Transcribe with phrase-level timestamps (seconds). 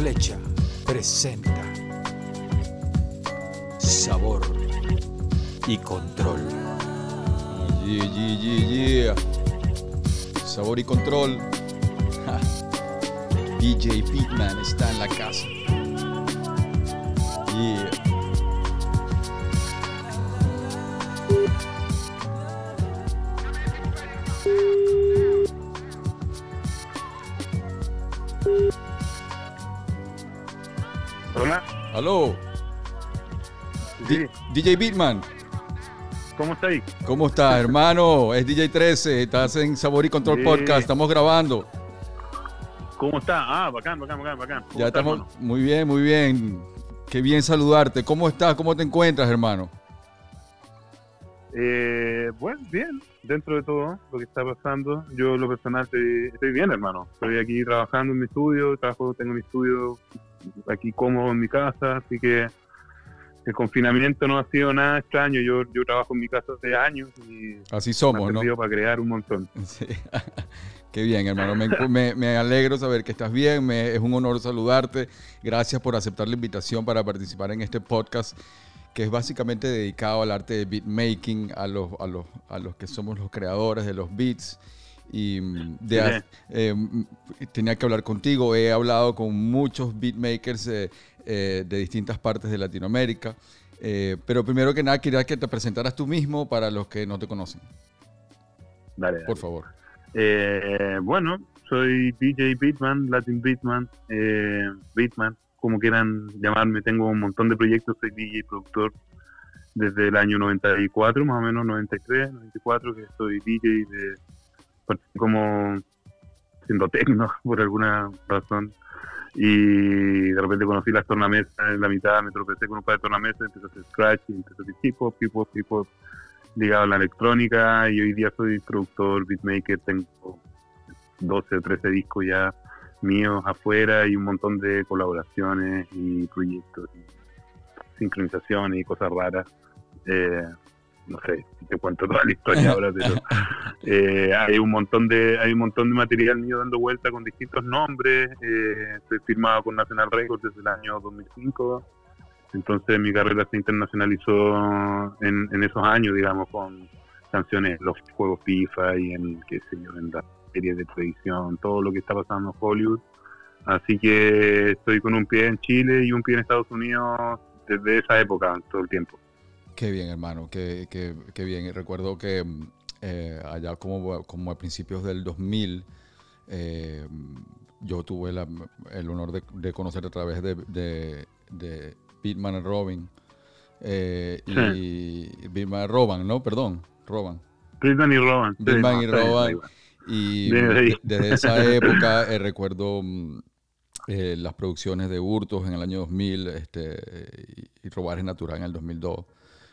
[0.00, 0.38] Flecha
[0.86, 1.62] presenta
[3.78, 4.40] Sabor
[5.66, 6.40] y Control.
[10.46, 11.38] Sabor y control.
[13.60, 15.46] DJ Beatman está en la casa.
[34.62, 35.22] DJ Beatman.
[36.36, 36.82] ¿cómo estáis?
[37.06, 38.34] ¿Cómo estás, hermano?
[38.34, 39.22] Es DJ 13.
[39.22, 40.44] Estás en Sabor y Control Sí.
[40.44, 40.80] Podcast.
[40.80, 41.66] Estamos grabando.
[42.98, 43.42] ¿Cómo está?
[43.66, 44.62] Ah, bacán, bacán, bacán, bacán.
[44.68, 45.20] ¿Cómo Ya está, estamos.
[45.20, 45.30] hermano?
[45.40, 46.60] Muy bien, muy bien.
[47.08, 48.04] Qué bien saludarte.
[48.04, 48.54] ¿Cómo estás?
[48.54, 49.70] ¿Cómo te encuentras, hermano?
[51.54, 56.52] Eh, bueno, bien, dentro de todo lo que está pasando, yo lo personal estoy, estoy
[56.52, 57.08] bien, hermano.
[57.14, 59.98] Estoy aquí trabajando en mi estudio, trabajo, tengo mi estudio
[60.70, 62.46] aquí cómodo en mi casa, así que
[63.50, 65.40] el confinamiento no ha sido nada extraño.
[65.40, 68.56] Yo, yo trabajo en mi casa hace años y Así me somos, ha ¿no?
[68.56, 69.48] para crear un montón.
[69.64, 69.86] Sí.
[70.92, 71.54] Qué bien, hermano.
[71.54, 73.64] Me, me- me alegro saber que estás bien.
[73.64, 75.08] Me- es un honor saludarte.
[75.42, 78.36] Gracias por aceptar la invitación para participar en este podcast
[78.92, 82.88] que es básicamente dedicado al arte de beatmaking, a los, a los, a los que
[82.88, 84.58] somos los creadores de los beats.
[85.12, 86.74] Y mm, de, eh,
[87.52, 88.54] tenía que hablar contigo.
[88.54, 90.90] He hablado con muchos beatmakers eh,
[91.26, 93.34] eh, de distintas partes de Latinoamérica.
[93.80, 97.18] Eh, pero primero que nada, quería que te presentaras tú mismo para los que no
[97.18, 97.60] te conocen.
[98.96, 99.26] Dale, dale.
[99.26, 99.64] Por favor.
[101.02, 101.38] Bueno,
[101.70, 106.82] soy DJ Beatman, Latin Beatman, eh, Beatman, como quieran llamarme.
[106.82, 108.92] Tengo un montón de proyectos, soy DJ productor
[109.76, 114.14] desde el año 94, más o menos 93, 94, que soy DJ de
[115.16, 115.78] como
[116.66, 118.72] siendo tecno por alguna razón.
[119.34, 123.02] Y de repente conocí las tornamesas en la mitad, me tropecé con un par de
[123.02, 125.86] tornamesas, empecé a hacer scratch, empecé a hacer hip hop, hip hop, hip hop
[126.56, 130.38] ligado a la electrónica y hoy día soy productor, beatmaker, tengo
[131.20, 132.54] 12 o 13 discos ya
[133.02, 139.46] míos afuera y un montón de colaboraciones y proyectos y sincronizaciones y cosas raras.
[140.06, 140.44] Eh,
[141.10, 143.14] no sé si te cuento toda la historia ahora, pero
[143.84, 147.62] eh, hay un montón de hay un montón de material mío dando vuelta con distintos
[147.64, 148.30] nombres.
[148.40, 151.84] Eh, estoy firmado con National Records desde el año 2005
[152.52, 154.56] entonces mi carrera se internacionalizó
[155.20, 156.88] en, en esos años, digamos, con
[157.30, 161.80] canciones, los juegos FIFA y en, qué sé yo, en las series de televisión, todo
[161.80, 163.00] lo que está pasando en Hollywood.
[163.66, 167.38] Así que estoy con un pie en Chile y un pie en Estados Unidos
[167.68, 169.18] desde esa época, todo el tiempo.
[169.80, 171.64] Qué bien, hermano, qué, qué- qué bien.
[171.64, 172.68] Y Recuerdo que mm,
[173.00, 175.86] eh, allá como, como a principios del 2000,
[176.48, 177.06] eh,
[177.80, 178.46] yo tuve la-
[178.92, 183.08] el honor de, de conocer a través de, de, de Beatman and Robin.
[183.82, 186.42] eh, y Beatman Roban, ¿no?
[186.42, 187.40] Perdón, Roban.
[187.80, 188.58] Friedman y Roban.
[188.66, 189.50] sí, Bitman y Roban.
[189.50, 189.70] igual.
[190.06, 190.52] Y
[191.02, 193.38] Desde esa época eh, recuerdo mm,
[194.08, 198.58] eh, las producciones de Hurtos en el año 2000 este, y, y Robar es Natural
[198.58, 199.26] en el 2002.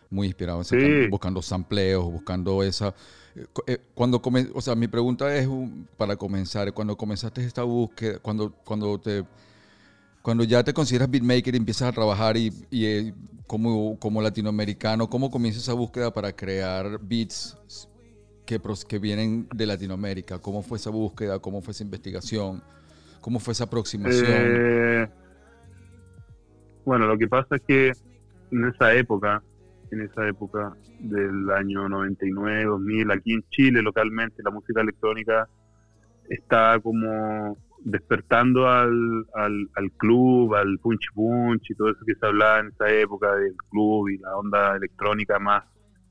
[0.09, 1.07] Muy inspirado en Sí.
[1.09, 2.93] buscando sampleos, buscando esa...
[3.35, 5.47] eh, eh, cuando come- o sea, mi pregunta es
[5.97, 9.25] para comenzar, cuando comenzaste esta búsqueda, cuando, cuando te...
[10.21, 13.13] Cuando ya te consideras beatmaker y empiezas a trabajar y, y, eh,
[13.45, 17.57] como, como latinoamericano, ¿cómo comienza esa búsqueda para crear beats
[18.45, 18.59] que,
[18.89, 20.39] que vienen de Latinoamérica?
[20.39, 21.39] ¿Cómo fue esa búsqueda?
[21.39, 22.61] ¿Cómo fue esa investigación?
[23.21, 24.31] ¿Cómo fue esa aproximación?
[24.33, 25.07] Eh,
[26.83, 27.91] bueno, lo que pasa es que
[28.51, 29.41] en esa época,
[29.91, 35.47] en esa época del año 99, 2000, aquí en Chile localmente la música electrónica
[36.29, 42.59] está como despertando al, al, club, al punch punch y todo eso que se hablaba
[42.59, 45.63] en esa época del club y la onda electrónica más,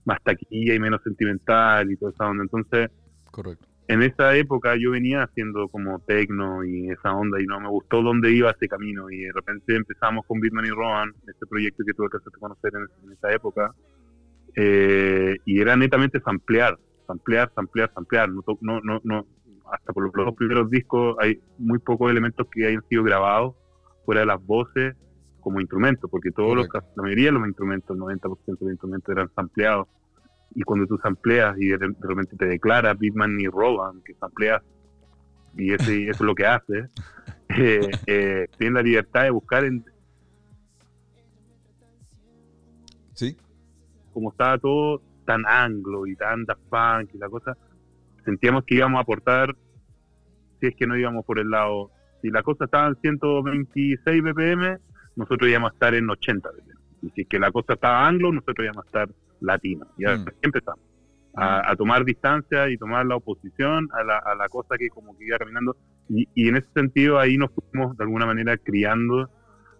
[0.05, 2.45] más taquilla y menos sentimental y toda esa onda.
[2.45, 2.91] Entonces,
[3.31, 3.67] Correcto.
[3.89, 8.03] En esa época yo venía haciendo como tecno y esa onda y no me gustó
[8.03, 11.95] dónde iba ese camino y de repente empezamos con Bitman y Rohan, este proyecto que
[11.95, 13.73] tuve que hacer conocer en, en esa época
[14.55, 19.27] eh, y era netamente samplear, samplear, samplear, samplear, no, to- no, no, no,
[19.73, 23.55] hasta por los, dos primeros discos hay muy pocos elementos que hayan sido grabados
[24.05, 24.95] fuera de las voces
[25.41, 29.15] como instrumentos, porque todos los, la mayoría de los instrumentos, el 90% de los instrumentos
[29.15, 29.87] eran sampleados
[30.55, 34.63] y cuando tú sampleas y de, de repente te declara Bitman y Roban que sampleas
[35.57, 36.89] y ese, eso es lo que hace,
[37.49, 39.85] eh, eh, tienes la libertad de buscar en,
[43.15, 43.37] ¿Sí?
[44.13, 47.57] como estaba todo tan anglo y tan Daft Punk y la cosa,
[48.25, 49.55] sentíamos que íbamos a aportar,
[50.61, 51.91] si es que no íbamos por el lado
[52.23, 54.79] Si la cosa estaba en 126 BPM,
[55.17, 56.81] nosotros íbamos a estar en 80 BPM.
[57.03, 59.09] Y si es que la cosa estaba anglo, nosotros íbamos a estar
[59.41, 59.87] latino.
[59.99, 60.27] Y Mm.
[60.43, 60.81] empezamos.
[61.39, 65.17] A, a tomar distancia y tomar la oposición a la, a la cosa que como
[65.19, 65.77] que iba caminando.
[66.09, 69.29] Y, y en ese sentido ahí nos fuimos de alguna manera criando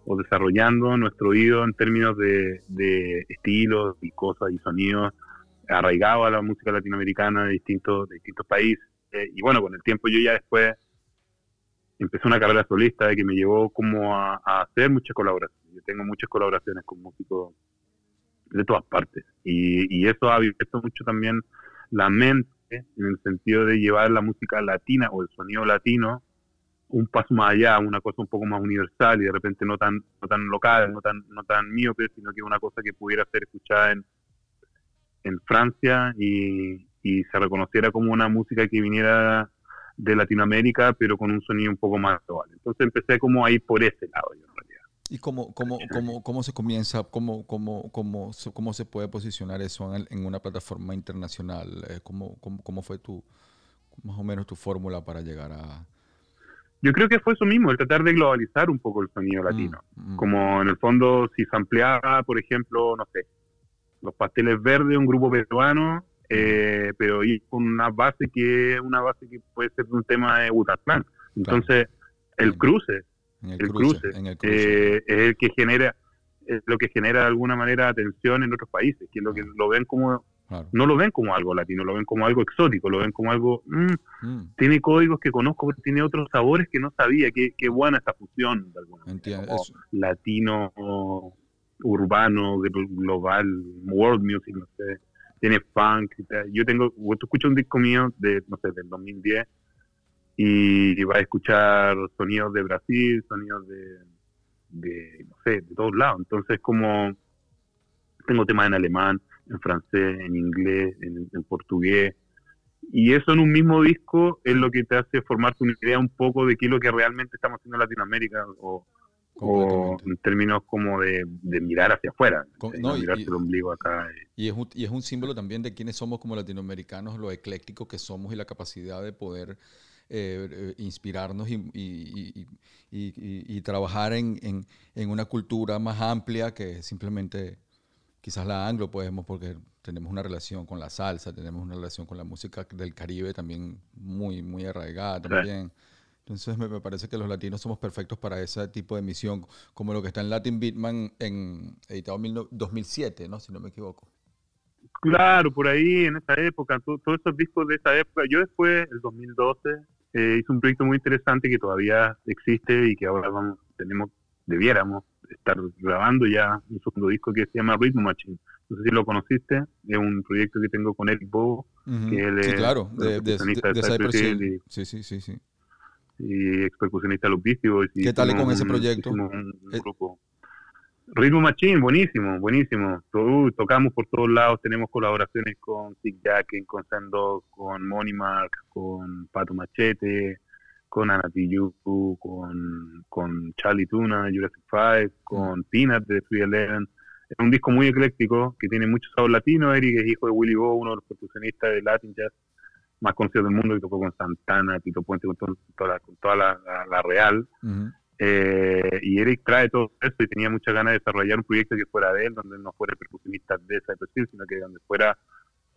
[0.05, 5.13] o desarrollando nuestro oído en términos de, de estilos y cosas y sonidos
[5.67, 8.85] arraigados a la música latinoamericana de distintos, de distintos países.
[9.11, 10.75] Eh, y bueno, con el tiempo yo ya después
[11.99, 15.73] empecé una carrera solista que me llevó como a, a hacer muchas colaboraciones.
[15.73, 17.55] Yo tengo muchas colaboraciones con músicos
[18.51, 19.25] de todas partes.
[19.43, 21.41] Y, y eso ha abierto mucho también
[21.91, 26.21] la mente en el sentido de llevar la música latina o el sonido latino
[26.89, 29.95] un paso más allá, una cosa un poco más universal y de repente no tan
[30.21, 33.43] no tan local, no tan no tan miope, sino que una cosa que pudiera ser
[33.43, 34.05] escuchada en,
[35.23, 39.49] en Francia y, y se reconociera como una música que viniera
[39.97, 42.49] de Latinoamérica, pero con un sonido un poco más global.
[42.53, 44.47] Entonces empecé como a ir por ese lado, yo.
[45.09, 49.89] ¿Y cómo, cómo, cómo, cómo se comienza, cómo, cómo, cómo, cómo se puede posicionar eso
[49.95, 51.85] en, el- en una plataforma internacional?
[51.89, 53.23] Eh, ¿Cómo, cómo, cómo fue tu,
[54.03, 55.85] más o menos tu fórmula para llegar a...
[56.81, 59.79] Yo creo que fue eso mismo, el tratar de globalizar un poco el sonido latino.
[59.95, 63.25] Mm, mm, Como en el fondo, si se ampliaba, por ejemplo, no sé,
[64.01, 69.27] los pasteles verdes, un grupo peruano, eh, pero y con una base que una base
[69.29, 71.05] que puede ser un tema de Butaclan.
[71.35, 71.87] Entonces,
[72.37, 72.57] el Mm.
[72.57, 73.01] cruce,
[73.43, 74.95] en el cruce, en el cruce.
[74.97, 75.95] eh, es el que genera
[76.45, 79.43] es lo que genera de alguna manera atención en otros países, que es lo que
[79.57, 80.69] lo ven como claro.
[80.71, 83.63] no lo ven como algo latino, lo ven como algo exótico, lo ven como algo
[83.65, 83.93] mm,
[84.23, 87.29] Mm, tiene códigos que conozco, tiene otros sabores que no sabía.
[87.31, 89.61] Qué, qué buena esta fusión, de alguna manera, como
[89.91, 90.73] latino,
[91.83, 93.45] urbano, gl- global,
[93.83, 94.99] world music, no sé.
[95.39, 96.11] Tiene funk.
[96.51, 99.47] Yo tengo, tú escuchas un disco mío de, no sé, del 2010
[100.37, 103.97] y vas a escuchar sonidos de Brasil, sonidos de,
[104.69, 106.19] de, no sé, de todos lados.
[106.19, 107.15] Entonces, como
[108.25, 112.15] tengo temas en alemán, en francés, en inglés, en, en portugués.
[112.91, 116.09] Y eso en un mismo disco es lo que te hace formarte una idea un
[116.09, 118.87] poco de qué es lo que realmente estamos haciendo en Latinoamérica o,
[119.35, 123.35] o en términos como de, de mirar hacia afuera, de no, y- mirarse y- el
[123.35, 124.07] ombligo acá.
[124.11, 127.31] y- Y es, un, y es un símbolo también de quiénes somos como latinoamericanos, lo
[127.31, 129.57] eclécticos que somos y la capacidad de poder
[130.09, 132.47] eh, eh, inspirarnos y, y- y-
[132.91, 137.57] y- y- y trabajar en, en- en una cultura más amplia que simplemente
[138.21, 142.17] quizás la anglo podemos porque tenemos una relación con la salsa, tenemos una relación con
[142.17, 145.29] la música del Caribe también muy, muy arraigada Sí.
[145.29, 145.71] también.
[146.19, 149.93] Entonces me, me parece que los latinos somos perfectos para ese tipo de emisión, como
[149.93, 153.39] lo que está en Latin Beatman en editado en mil no- 2007, ¿no?
[153.39, 154.09] Si no me equivoco.
[155.01, 158.23] Claro, por ahí, en esa época, to- todos esos discos de esa época.
[158.29, 159.69] Yo después, el 2012,
[160.13, 164.09] eh, hice un proyecto muy interesante que todavía existe y que ahora vamos, tenemos,
[164.45, 168.37] debiéramos estar grabando ya un segundo disco que se llama Rhythm Machine.
[168.69, 172.09] No sé si lo conociste, es un proyecto que tengo con Eric Ujú.
[172.09, 174.61] que él sí, es claro, de, de, de- de Cypress Hill.
[174.67, 175.39] Sí, sí, sí, sí.
[176.19, 177.27] y ex percusionista
[177.93, 179.11] y ¿Qué tal con ese proyecto?
[179.11, 179.77] un, un Eh,
[181.15, 183.01] Rhythm Machine, buenísimo, buenísimo.
[183.11, 188.51] To- tocamos por todos lados, tenemos colaboraciones con Sick Jacken, con Sandog, con Money Mark,
[188.69, 190.39] con Pato Machete,
[190.89, 196.91] con Anati Yuku, con, con Charlie Tuna, Jurassic Five, con Peanut de 311.
[197.29, 199.73] Es un disco muy ecléctico que tiene mucho sabor latino.
[199.73, 202.31] Eric es hijo de Willy Bo, uno de los percusionistas de Latin Jazz
[202.99, 206.35] más conocidos del mundo, que tocó con Santana, Tito Puente, con, toda, la, con toda
[206.35, 206.59] la,
[206.89, 207.47] la- Real.
[208.19, 211.85] Eh, y Eric trae todo eso y tenía muchas ganas de desarrollar un proyecto que
[211.85, 215.17] fuera de él, donde no fuera el percusionista de Cypress Hill, sino que donde fuera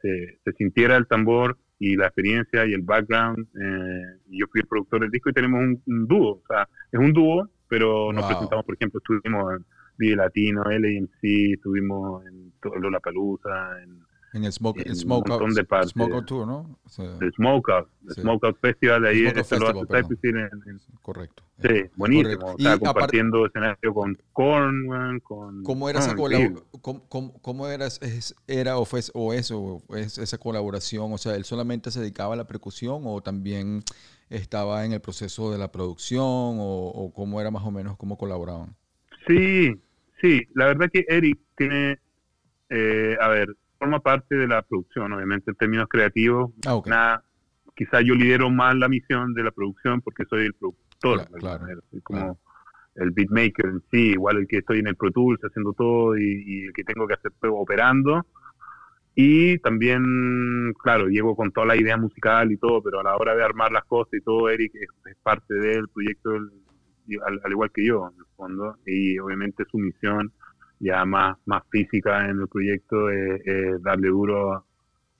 [0.02, 3.46] se, se sintiera el tambor y la experiencia y el background.
[3.60, 6.68] eh, y yo fui el productor del disco y tenemos un, un dúo, o sea,
[6.92, 8.26] es un dúo, pero nos Wow.
[8.26, 9.64] presentamos, por ejemplo, estuvimos en
[9.98, 14.00] Vive Latino, LAMC, estuvimos en Lollapalooza, en
[14.32, 15.90] En el Smoke, En Smoke, Out, de partes.
[15.90, 16.78] Smoke Out Tour, ¿no?
[16.84, 18.20] O sea, el Smokeout, el Sí.
[18.20, 21.42] Smokeout Festival de ahí, este lo Festival, Hill en- en, correcto.
[21.60, 22.38] Sí, buenísimo.
[22.38, 22.62] Correcto.
[22.62, 25.62] Sea, Y compartiendo escenario con Korn, weón, con...
[25.64, 26.46] ¿Cómo era Ah, esa increíble.
[26.62, 26.80] colaboración?
[26.80, 31.12] ¿Cómo, cómo, cómo era, es- era o, fue, o eso, o es esa colaboración?
[31.12, 33.82] O sea, ¿él solamente se dedicaba a la percusión o también
[34.30, 38.16] estaba en el proceso de la producción o, o cómo era más o menos, cómo
[38.16, 38.76] colaboraban?
[39.26, 39.74] Sí,
[40.20, 40.46] sí.
[40.54, 41.98] La verdad que Eric tiene,
[42.70, 43.48] eh, a ver,
[43.80, 46.52] forma parte de la producción, obviamente, en términos creativos.
[46.66, 46.80] Ah.
[46.86, 47.24] Nada,
[47.74, 51.26] quizá yo lidero más la misión de la producción porque soy el productor.
[51.38, 51.80] Claro.
[51.90, 52.38] Soy como claro.
[52.96, 56.44] el beatmaker en sí, igual el que estoy en el Pro Tools haciendo todo y,
[56.46, 58.26] y el que tengo que hacer todo operando.
[59.14, 63.34] Y también, claro, llego con toda la idea musical y todo, pero a la hora
[63.34, 68.08] de armar las cosas y todo, Eric es, parte del proyecto, al, igual que yo,
[68.08, 68.76] en el fondo.
[68.86, 70.32] Y obviamente su misión
[70.80, 74.64] ya más, más física en el proyecto es, darle duro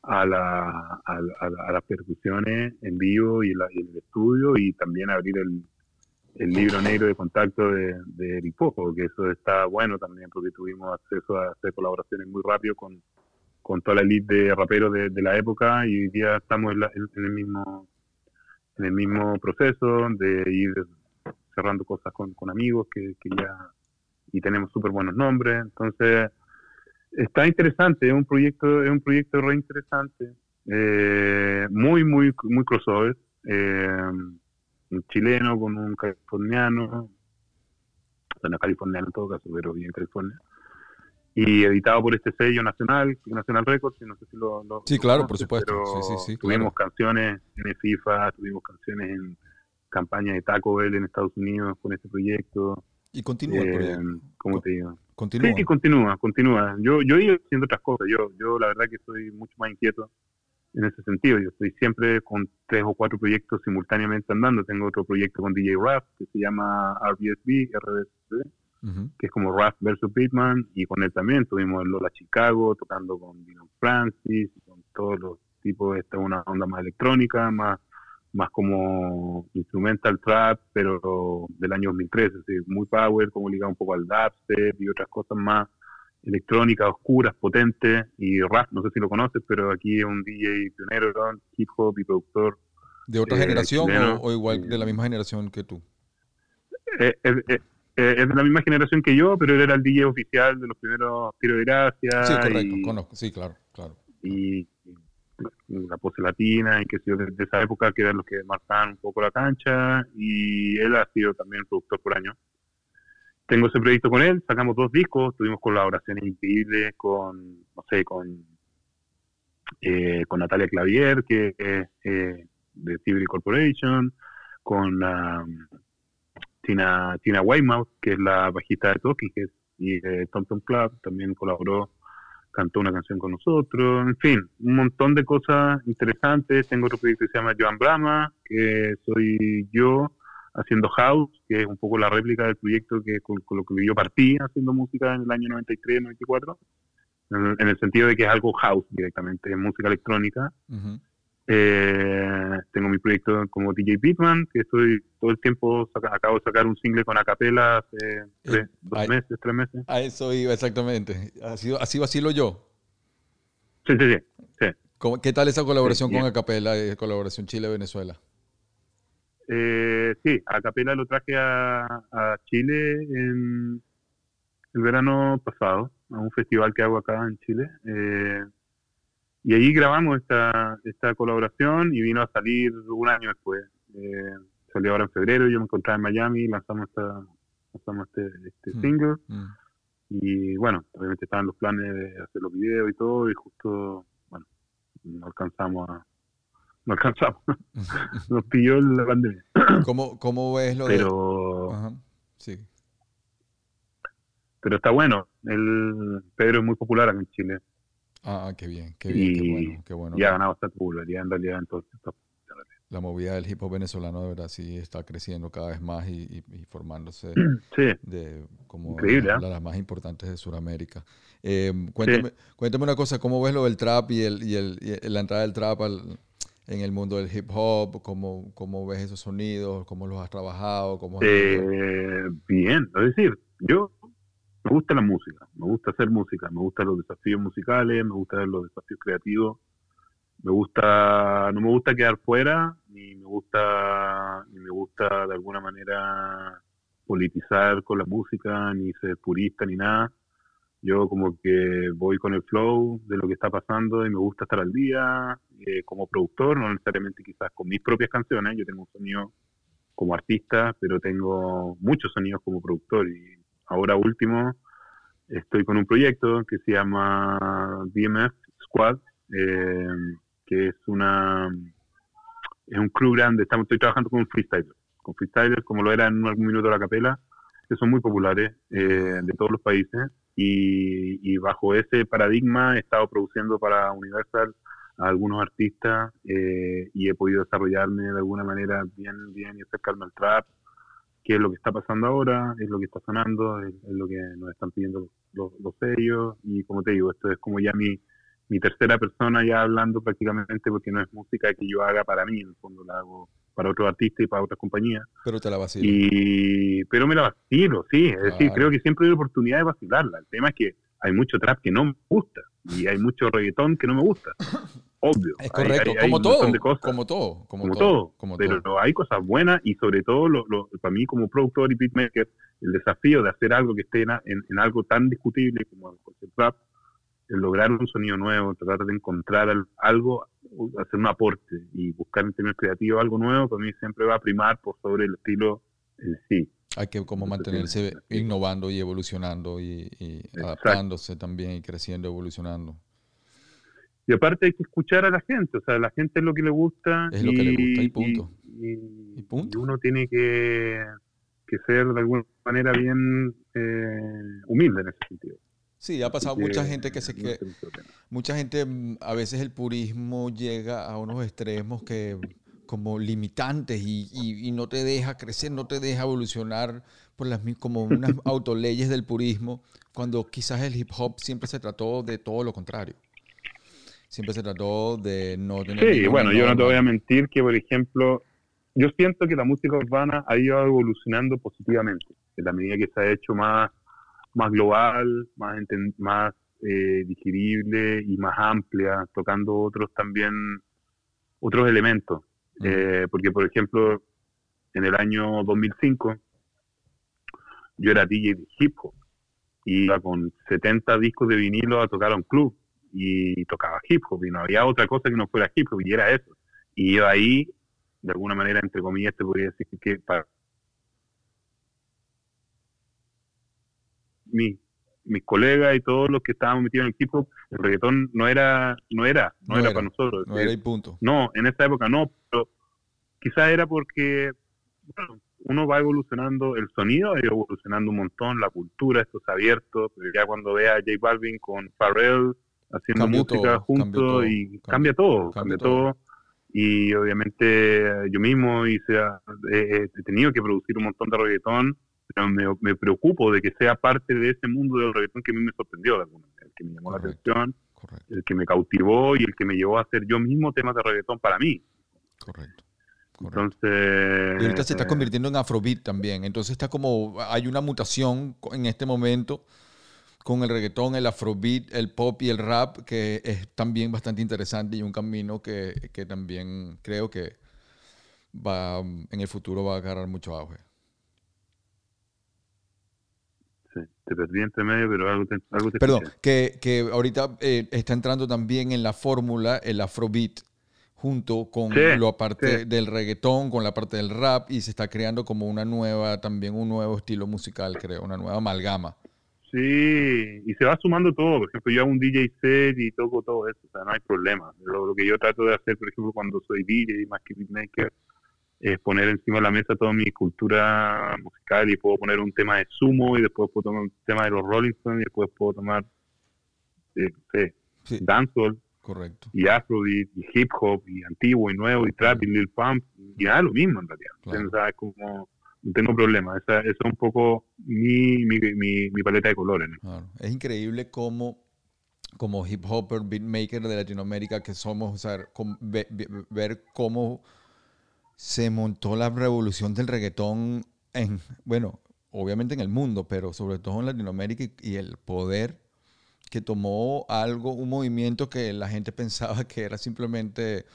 [0.03, 5.63] a, la, a, las percusiones en vivo y, en el estudio y también abrir el,
[6.37, 10.51] el libro negro de contacto de, de Eric Pojo, que eso está bueno también porque
[10.51, 13.01] tuvimos acceso a hacer colaboraciones muy rápido con
[13.63, 17.33] con toda la elite de raperos de, la época y hoy día estamos en, el
[17.33, 17.87] mismo
[18.79, 20.75] en el mismo proceso de ir
[21.55, 23.71] cerrando cosas con, amigos que, ya
[24.33, 26.31] y tenemos súper buenos nombres entonces
[27.13, 30.35] está interesante es un proyecto es un proyecto re interesante
[30.67, 34.11] eh, muy muy muy crossover eh,
[34.91, 37.09] un chileno con un californiano
[38.43, 40.39] bueno californiano en todo caso pero bien California
[41.35, 44.65] y editado por este sello nacional, Nacional Records, no sé si lo...
[44.85, 45.73] sí, claro, por supuesto.
[46.03, 49.37] Sí, sí, tuvimos canciones en FIFA, tuvimos canciones en
[49.89, 52.85] campaña de Taco Bell en Estados Unidos con este proyecto.
[53.13, 53.99] Y continúa eh,
[54.39, 54.99] ¿Cómo te digo?
[55.15, 55.53] Continúa.
[55.57, 56.77] Sí, continúa, continúa.
[56.81, 58.07] Yo, yo he ido haciendo otras cosas.
[58.11, 60.11] Yo, yo la verdad que soy mucho más inquieto
[60.75, 61.39] en ese sentido.
[61.39, 64.65] Yo estoy siempre con tres o cuatro proyectos simultáneamente andando.
[64.65, 68.51] Tengo otro proyecto con DJ Rap que se llama RBSB, RBSB
[69.19, 73.45] que es como Rap versus Pitman, y con él también tuvimos Lola Chicago, tocando con
[73.45, 77.79] Dino Francis, con todos los tipos, esta una onda más electrónica, más
[78.33, 84.07] más como instrumental trap, pero del año 2013, muy power, como ligado un poco al
[84.07, 85.69] dubstep y otras cosas más
[86.23, 90.73] electrónicas, oscuras, potentes, y rap, no sé si lo conoces, pero aquí es un DJ
[90.77, 91.13] pionero,
[91.57, 92.59] hip hop y productor.
[93.07, 95.83] ¿De otra eh, generación o, igual de la misma generación que tú?
[96.99, 97.59] Eh, eh,
[97.97, 100.77] es de la misma generación que yo, pero él era el DJ oficial de los
[100.79, 102.25] primeros tiros de gracia.
[102.25, 103.97] Sí, correcto, conozco, sí, claro, claro.
[104.23, 104.69] Y,
[105.69, 108.97] la pose latina y que sido de, esa época que eran los que marcaban un
[108.99, 112.37] poco la cancha y él ha sido también productor por año.
[113.47, 118.45] Tengo ese proyecto con él, sacamos dos discos, tuvimos colaboraciones increíbles con, no sé, con
[119.81, 124.13] eh, con Natalia Clavier, que es eh, de Civil Corporation,
[124.63, 125.01] con
[126.63, 129.31] Tina, Tina Weymouth, que es la bajista de Talking
[129.79, 131.91] y Tom Tom Club, también colaboró,
[132.51, 136.69] cantó una canción con nosotros, en fin, un montón de cosas interesantes.
[136.69, 140.13] Tengo otro proyecto que se llama Joan Brahma, que soy yo
[140.55, 143.95] haciendo house, que es un poco la réplica del proyecto que con, lo que yo
[143.95, 146.59] partí haciendo música en el año 93-94,
[147.31, 150.53] en, el sentido de que es algo house directamente, es música electrónica.
[151.53, 156.65] Eh, tengo mi proyecto como DJ Beatman, que estoy todo el tiempo, acabo de sacar
[156.65, 157.97] un single con acapela hace
[158.45, 159.85] eh, dos meses, tres meses.
[159.89, 161.33] A eso iba exactamente.
[161.43, 162.69] ¿Así, así vacilo yo?
[163.85, 164.17] Sí, sí,
[164.61, 164.67] sí.
[165.21, 168.21] ¿Qué tal esa colaboración con acapela, eh, colaboración Chile-Venezuela?
[169.49, 173.83] Eh, sí, acapela lo traje a, a Chile en
[174.75, 177.69] el verano pasado, a un festival que hago acá en Chile.
[177.87, 178.45] Eh,
[179.43, 183.65] y ahí grabamos esta, esta colaboración y vino a salir un año después.
[183.95, 184.35] Eh,
[184.73, 187.25] salió ahora en febrero, yo me encontraba en Miami, lanzamos, esta,
[187.73, 189.17] lanzamos este, este mm, single.
[189.29, 189.45] Mm.
[190.11, 194.47] Y bueno, obviamente estaban los planes de hacer los videos y todo, y justo, bueno,
[195.05, 196.07] no alcanzamos a,
[196.85, 197.43] no alcanzamos.
[198.29, 199.45] Nos pilló la pandemia.
[199.85, 201.93] ¿Cómo, cómo ves lo Pero, Ajá.
[202.37, 202.59] Sí.
[204.61, 205.29] Pero está bueno.
[205.45, 207.59] El Pedro es muy popular aquí en Chile.
[208.23, 210.17] Ah, qué bien, qué bien, qué bueno, qué bueno.
[210.19, 211.91] Y ha ganado bastante popularidad en realidad entonces.
[212.91, 216.43] La movida del hip hop venezolano de verdad sí está creciendo cada vez más y,
[216.69, 217.33] formándose
[218.03, 219.41] de como Increíble, ¿eh?
[219.41, 221.05] las más importantes de Sudamérica.
[221.43, 225.21] Eh, cuéntame, cuéntame, una cosa, ¿cómo ves lo del trap y, el, y, el, la
[225.21, 225.81] entrada del trap
[226.67, 228.03] en el mundo del hip hop?
[228.03, 229.87] ¿Cómo, ¿Cómo ves esos sonidos?
[229.87, 230.99] ¿Cómo los has trabajado?
[230.99, 233.93] ¿Cómo eh, bien, es decir, yo
[234.65, 238.51] me gusta la música, me gusta hacer música, me gustan los desafíos musicales, me gustan
[238.51, 239.59] los desafíos creativos,
[240.43, 245.61] me gusta, no me gusta quedar fuera, ni me gusta, ni me gusta de alguna
[245.61, 246.63] manera
[247.07, 250.13] politizar con la música, ni ser purista, ni nada.
[250.83, 254.45] Yo como que voy con el flow de lo que está pasando y me gusta
[254.45, 258.83] estar al día eh, como productor, no necesariamente quizás con mis propias canciones, yo tengo
[258.83, 259.33] un sonido
[259.95, 263.40] como artista, pero tengo muchos sonidos como productor y
[263.71, 264.55] ahora último
[265.29, 267.39] estoy con un proyecto que se llama
[267.95, 268.35] DMF
[268.65, 268.99] Squad,
[269.33, 269.89] eh,
[270.47, 271.49] que es una
[272.67, 273.45] es un crew grande.
[273.45, 276.79] Estamos, estoy trabajando con un freestyler, con freestylers como lo era en algún minuto la
[276.79, 277.19] capela,
[277.69, 280.11] que son muy populares eh, de todos los países.
[280.37, 284.55] y, bajo ese paradigma he estado produciendo para Universal
[284.99, 290.05] a algunos artistas eh, y he podido desarrollarme de alguna manera bien, bien y acercarme
[290.05, 290.47] al trap,
[291.31, 294.19] que es lo que está pasando ahora, es lo que está sonando, es, lo que
[294.37, 298.01] nos están pidiendo los, los, sellos y como te digo, esto es como ya mi,
[298.49, 302.41] mi tercera persona ya hablando prácticamente porque no es música que yo haga para mí,
[302.41, 305.05] en el fondo la hago para otros artistas y para otras compañías.
[305.25, 305.85] Pero te la vacilo.
[305.89, 308.09] Y, pero me la vacilo, sí.
[308.09, 310.19] Es decir, creo que siempre hay oportunidad de vacilarla.
[310.19, 313.77] El tema es que hay mucho trap que no me gusta y hay mucho reggaetón
[313.77, 314.33] que no me gusta.
[315.01, 315.35] Obvio.
[315.39, 320.03] Es correcto, como, todo, como, todo, como, todo, como Pero hay cosas buenas y sobre
[320.03, 322.29] todo lo, para mí como productor y beatmaker,
[322.61, 326.55] el desafío de hacer algo que esté en, en algo tan discutible como el trap,
[327.31, 330.27] el lograr un sonido nuevo, tratar de encontrar algo
[330.79, 334.21] hacer un aporte y buscar en términos creativos algo nuevo, para mí siempre va a
[334.21, 335.63] primar por sobre el estilo
[335.99, 336.53] en sí.
[336.77, 339.91] Hay que como mantenerse innovando y evolucionando y,
[340.43, 342.77] adaptándose también y creciendo, evolucionando.
[344.11, 346.35] Y aparte hay que escuchar a la gente, o sea, a la gente es lo
[346.35, 347.11] que le gusta.
[347.13, 348.33] Es lo que le gusta y punto.
[348.61, 349.61] Y, punto.
[349.61, 350.83] uno tiene que,
[351.47, 355.37] que, ser de alguna manera bien eh, humilde en ese sentido.
[355.79, 357.39] Sí, ha pasado mucha gente que se que
[358.11, 362.19] mucha gente mm, a veces el purismo llega a unos extremos que
[362.67, 366.83] como limitantes y, no te deja crecer, no te deja evolucionar
[367.15, 369.63] por las como unas autoleyes del purismo,
[369.95, 372.97] cuando quizás el hip hop siempre se trató de todo lo contrario.
[374.11, 377.43] Siempre se trató de no tener Sí, bueno, yo no te voy a mentir que
[377.43, 378.25] por ejemplo,
[378.75, 383.01] yo siento que la música urbana ha ido evolucionando positivamente, en la medida que se
[383.01, 383.71] ha hecho más
[384.35, 385.59] más global, más,
[385.99, 390.33] más eh, digerible y más amplia, tocando otros también,
[391.41, 392.23] otros elementos.
[392.63, 394.03] Eh, porque, por ejemplo,
[394.75, 396.17] en el año 2005,
[397.79, 398.95] yo era DJ de hip hop.
[399.65, 402.57] Iba con 70 discos de vinilo a tocar a un club
[402.93, 405.93] y tocaba hip hop y no había otra cosa que no fuera hip hop y
[405.93, 406.37] era eso.
[406.75, 407.49] Y yo ahí,
[408.03, 410.27] de alguna manera, entre comillas, te podría decir que para
[414.27, 414.59] mi,
[415.05, 418.77] mis colegas y todos los que estábamos metidos en el equipo, el reggaetón no era,
[418.91, 420.27] no era, no, era, para nosotros.
[420.27, 420.99] No era y punto.
[421.01, 422.49] No, en esa época no, pero
[423.21, 424.33] quizás era porque
[425.41, 430.11] uno va evolucionando, el sonido va evolucionando un montón, la cultura, esto es abierto, pero
[430.15, 432.35] ya cuando ve a J Balvin con Pharrell
[432.71, 435.97] haciendo música juntos y cambia, todo, cambia, todo.
[436.53, 439.01] Y obviamente yo mismo hice,
[439.53, 441.77] he tenido que producir un montón de reggaetón
[442.15, 445.41] pero me, preocupo de que sea parte de ese mundo del reggaetón que a mí
[445.41, 447.55] me sorprendió de alguna manera, el que me llamó la atención,
[448.09, 450.83] el que me cautivó y el que me llevó a hacer yo mismo temas de
[450.83, 451.63] reggaetón para mí.
[452.19, 452.65] Correcto.
[453.21, 454.41] Entonces.
[454.41, 456.25] Y ahorita se está eh, convirtiendo en Afrobeat también.
[456.25, 457.21] Entonces está como.
[457.21, 459.45] Hay una mutación en este momento
[460.31, 464.77] con el reggaetón, el Afrobeat, el pop y el rap, que es también bastante interesante
[464.77, 467.37] y un camino que, que también creo que
[468.33, 470.59] va en el futuro va a agarrar mucho auge.
[473.75, 478.29] te perdí entre medio, pero algo te, algo Perdón, que, que, ahorita eh, está entrando
[478.29, 480.43] también en la fórmula el afrobeat
[480.95, 485.25] junto con lo parte del reggaetón, con la parte del rap y se está creando
[485.25, 488.97] como una nueva, también un nuevo estilo musical, creo, una nueva amalgama.
[489.51, 491.41] Sí, y se va sumando todo.
[491.41, 494.01] Por ejemplo, yo hago un DJ set y toco todo eso, o sea, no hay
[494.01, 494.53] problema.
[494.65, 497.93] Lo, lo que yo trato de hacer, por ejemplo, cuando soy DJ más que beatmaker,
[498.61, 502.59] es poner encima de la mesa toda mi cultura musical y puedo poner un tema
[502.59, 505.55] de sumo y después puedo tomar un tema de los Rolling Stones y después puedo
[505.55, 505.85] tomar
[506.95, 507.55] eh,
[508.01, 512.49] dancehall correcto y afrobeat y hip hop y antiguo y nuevo y trap y lil
[512.49, 515.29] pump y nada lo mismo en realidad es como
[515.63, 516.37] no tengo problema.
[516.39, 518.39] Esa, es un poco mi, mi,
[518.91, 519.69] mi, paleta de colores
[520.19, 521.39] es increíble cómo
[522.17, 525.19] como hip hopper beatmaker de Latinoamérica que somos o sea,
[526.31, 527.23] ver cómo
[528.17, 533.81] se montó la revolución del reggaetón en, bueno, obviamente en el mundo, pero sobre todo
[533.81, 535.59] en Latinoamérica y, el poder
[536.31, 540.67] que tomó algo, un movimiento que la gente pensaba que era simplemente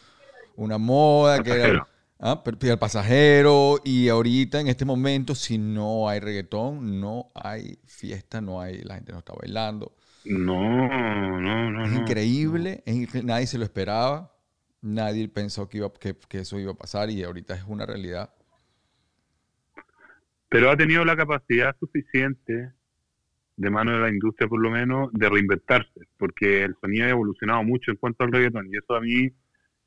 [0.56, 1.88] una moda, que era
[2.20, 2.44] ¿ah?
[2.46, 8.62] el pasajero, y ahorita en este momento, si no hay reggaetón, no hay fiesta, no
[8.62, 9.96] hay, la gente no está bailando.
[10.26, 11.86] No, no, no.
[11.86, 12.84] Es increíble,
[13.24, 14.32] nadie se lo esperaba.
[14.82, 18.32] Nadie pensó que, iba, que, eso iba a pasar y ahorita es una realidad.
[20.48, 22.72] Pero ha tenido la capacidad suficiente,
[23.58, 27.64] de mano de la industria por lo menos, de reinventarse, porque el sonido ha evolucionado
[27.64, 29.32] mucho en cuanto al reggaetón y eso a mí,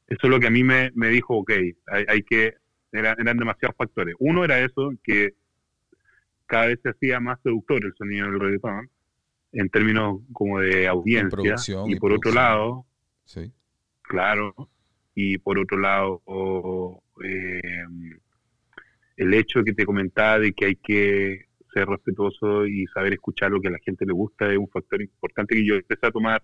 [0.08, 1.52] eso es lo que a mí me, dijo, ok,
[1.86, 2.54] hay, que,
[2.92, 4.14] eran, demasiados factores.
[4.18, 5.34] Uno era eso, que
[6.46, 8.90] cada vez se hacía más seductor el sonido del reggaetón,
[9.52, 11.28] en términos como de audiencia.
[11.28, 12.86] producción y y por otro lado,
[13.24, 13.52] Sí.
[14.00, 14.54] claro,
[15.14, 16.22] y por otro lado,
[17.22, 17.60] eh,
[19.18, 23.60] el hecho que te comentaba de que hay que ser respetuoso y saber escuchar lo
[23.60, 26.42] que a la gente le gusta es un factor importante que yo empecé a tomar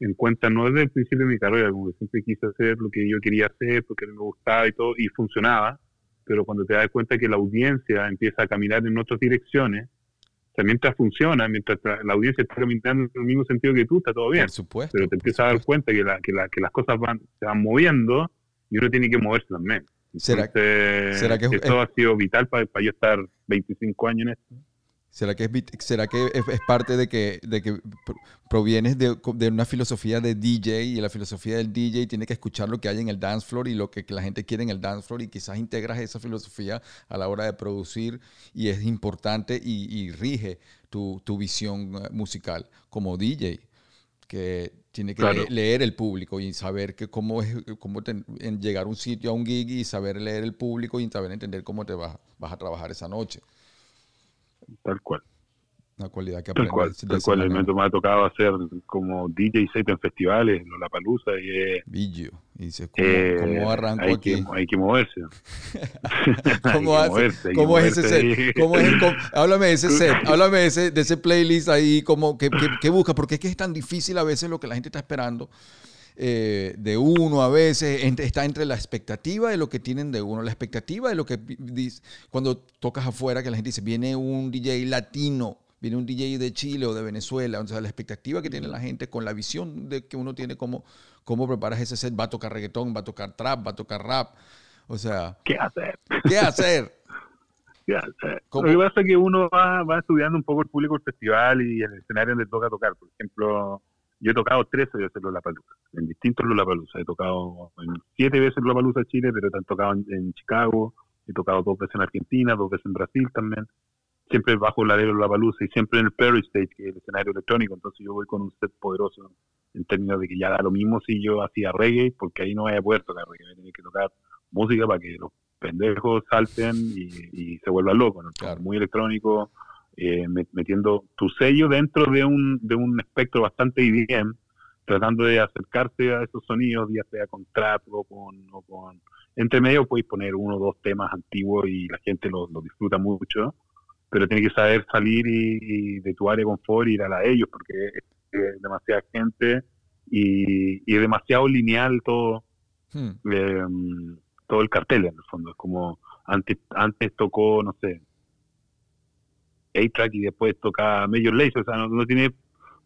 [0.00, 2.90] en cuenta no desde el principio de mi carrera, como que siempre quise hacer lo
[2.90, 5.78] que yo quería hacer porque me gustaba y todo, y funcionaba,
[6.24, 10.54] pero cuando te das cuenta que la audiencia empieza a caminar en otras direcciones, o
[10.56, 14.12] sea, mientras funciona, mientras la audiencia está caminando en el mismo sentido que tú, está
[14.12, 14.92] todo bien Por supuesto.
[14.94, 17.46] pero te empiezas a dar cuenta que, la, que, la, que las cosas van, se
[17.46, 18.30] van moviendo
[18.70, 19.84] y uno tiene que moverse también.
[20.16, 24.32] ¿Será- Entonces, será que es- esto ha sido vital para, yo estar 25 años en
[24.32, 24.54] esto.
[25.14, 27.74] ¿Será que es, será que es, es parte de que, de que
[28.04, 32.32] pro- provienes de, de una filosofía de DJ y la filosofía del DJ tiene que
[32.32, 34.70] escuchar lo que hay en el dance floor y lo que, la gente quiere en
[34.70, 38.20] el dance floor y quizás integras esa filosofía a la hora de producir
[38.52, 40.58] y es importante y, y rige
[40.90, 43.60] tu, tu visión eh, musical como DJ?
[44.26, 45.44] que tiene que Claro.
[45.48, 49.30] leer el público y saber que cómo es cómo te- en llegar a un sitio
[49.30, 52.52] a un gig y saber leer el público y saber entender cómo te vas, vas
[52.52, 53.40] a trabajar esa noche
[54.82, 55.22] Tal cual.
[55.96, 56.92] una cualidad que Tal cual.
[56.94, 57.42] Tal cual.
[57.42, 58.52] El momento me ha tocado hacer
[58.86, 61.82] como DJ set en festivales, la palusa y es.
[61.86, 62.30] Billo.
[62.56, 64.34] Y dice, ¿cómo, eh, cómo arranco hay aquí?
[64.34, 65.20] Que, hay que moverse.
[66.62, 68.54] Hay ¿Cómo, que moverse, hay que cómo es ese set?
[68.58, 72.02] ¿Cómo es el com- háblame de ese set, háblame de ese, de ese playlist ahí,
[72.02, 73.14] como, ¿qué, qué, qué busca?
[73.14, 75.50] Porque es que es tan difícil a veces lo que la gente está esperando
[76.16, 80.42] eh, de uno a veces, está entre la expectativa de lo que tienen de uno,
[80.42, 84.52] la expectativa de lo que dice, cuando tocas afuera, que la gente dice, viene un
[84.52, 88.50] DJ latino, viene un DJ de Chile o de Venezuela, o sea, la expectativa que
[88.50, 90.84] tiene la gente con la visión de que uno tiene como
[91.24, 94.04] cómo preparas ese set, va a tocar reggaetón, va a tocar trap, va a tocar
[94.04, 94.34] rap,
[94.86, 95.98] o sea, ¿Qué hacer?
[96.28, 96.92] ¿qué hacer?
[97.86, 98.42] ¿Qué hacer?
[98.48, 98.68] ¿Cómo?
[98.68, 101.60] Lo que pasa es que uno va, va estudiando un poco el público del festival
[101.60, 102.94] y el escenario donde toca tocar.
[102.94, 103.82] Por ejemplo,
[104.20, 107.00] yo he tocado tres veces Lollapalooza, en distintos Lollapalooza.
[107.00, 110.94] He tocado en siete veces Lollapalooza Chile, pero he tocado en, en Chicago,
[111.26, 113.66] he tocado dos veces en Argentina, dos veces en Brasil también.
[114.30, 117.32] Siempre bajo la de Lollapalooza y siempre en el Perry Stage, que es el escenario
[117.32, 117.74] electrónico.
[117.74, 119.30] Entonces yo voy con un set poderoso
[119.74, 122.62] en términos de que ya da lo mismo si yo hacía reggae, porque ahí no
[122.62, 124.12] voy a poder tocar reggae, voy a tener que tocar
[124.50, 128.30] música para que los pendejos salten y, y se vuelvan locos, ¿no?
[128.38, 128.60] Claro.
[128.60, 129.50] muy electrónico,
[129.96, 134.34] eh, met- metiendo tu sello dentro de un, de un espectro bastante IDM,
[134.84, 139.00] tratando de acercarse a esos sonidos, ya sea con trap o con, o con...
[139.36, 142.98] Entre medio podéis poner uno o dos temas antiguos y la gente lo, lo disfruta
[142.98, 143.54] mucho,
[144.10, 147.08] pero tiene que saber salir y, y de tu área de confort y ir a
[147.08, 149.62] la de ellos, porque es, es demasiada gente
[150.10, 152.44] y, y es demasiado lineal todo
[152.92, 153.10] Hmm.
[153.32, 153.64] eh,
[154.46, 155.50] todo el cartel en el fondo.
[155.50, 158.00] Es como antes antes tocó, no sé,
[159.74, 162.30] A-Track y después toca Major Lazer, o sea, no, no tiene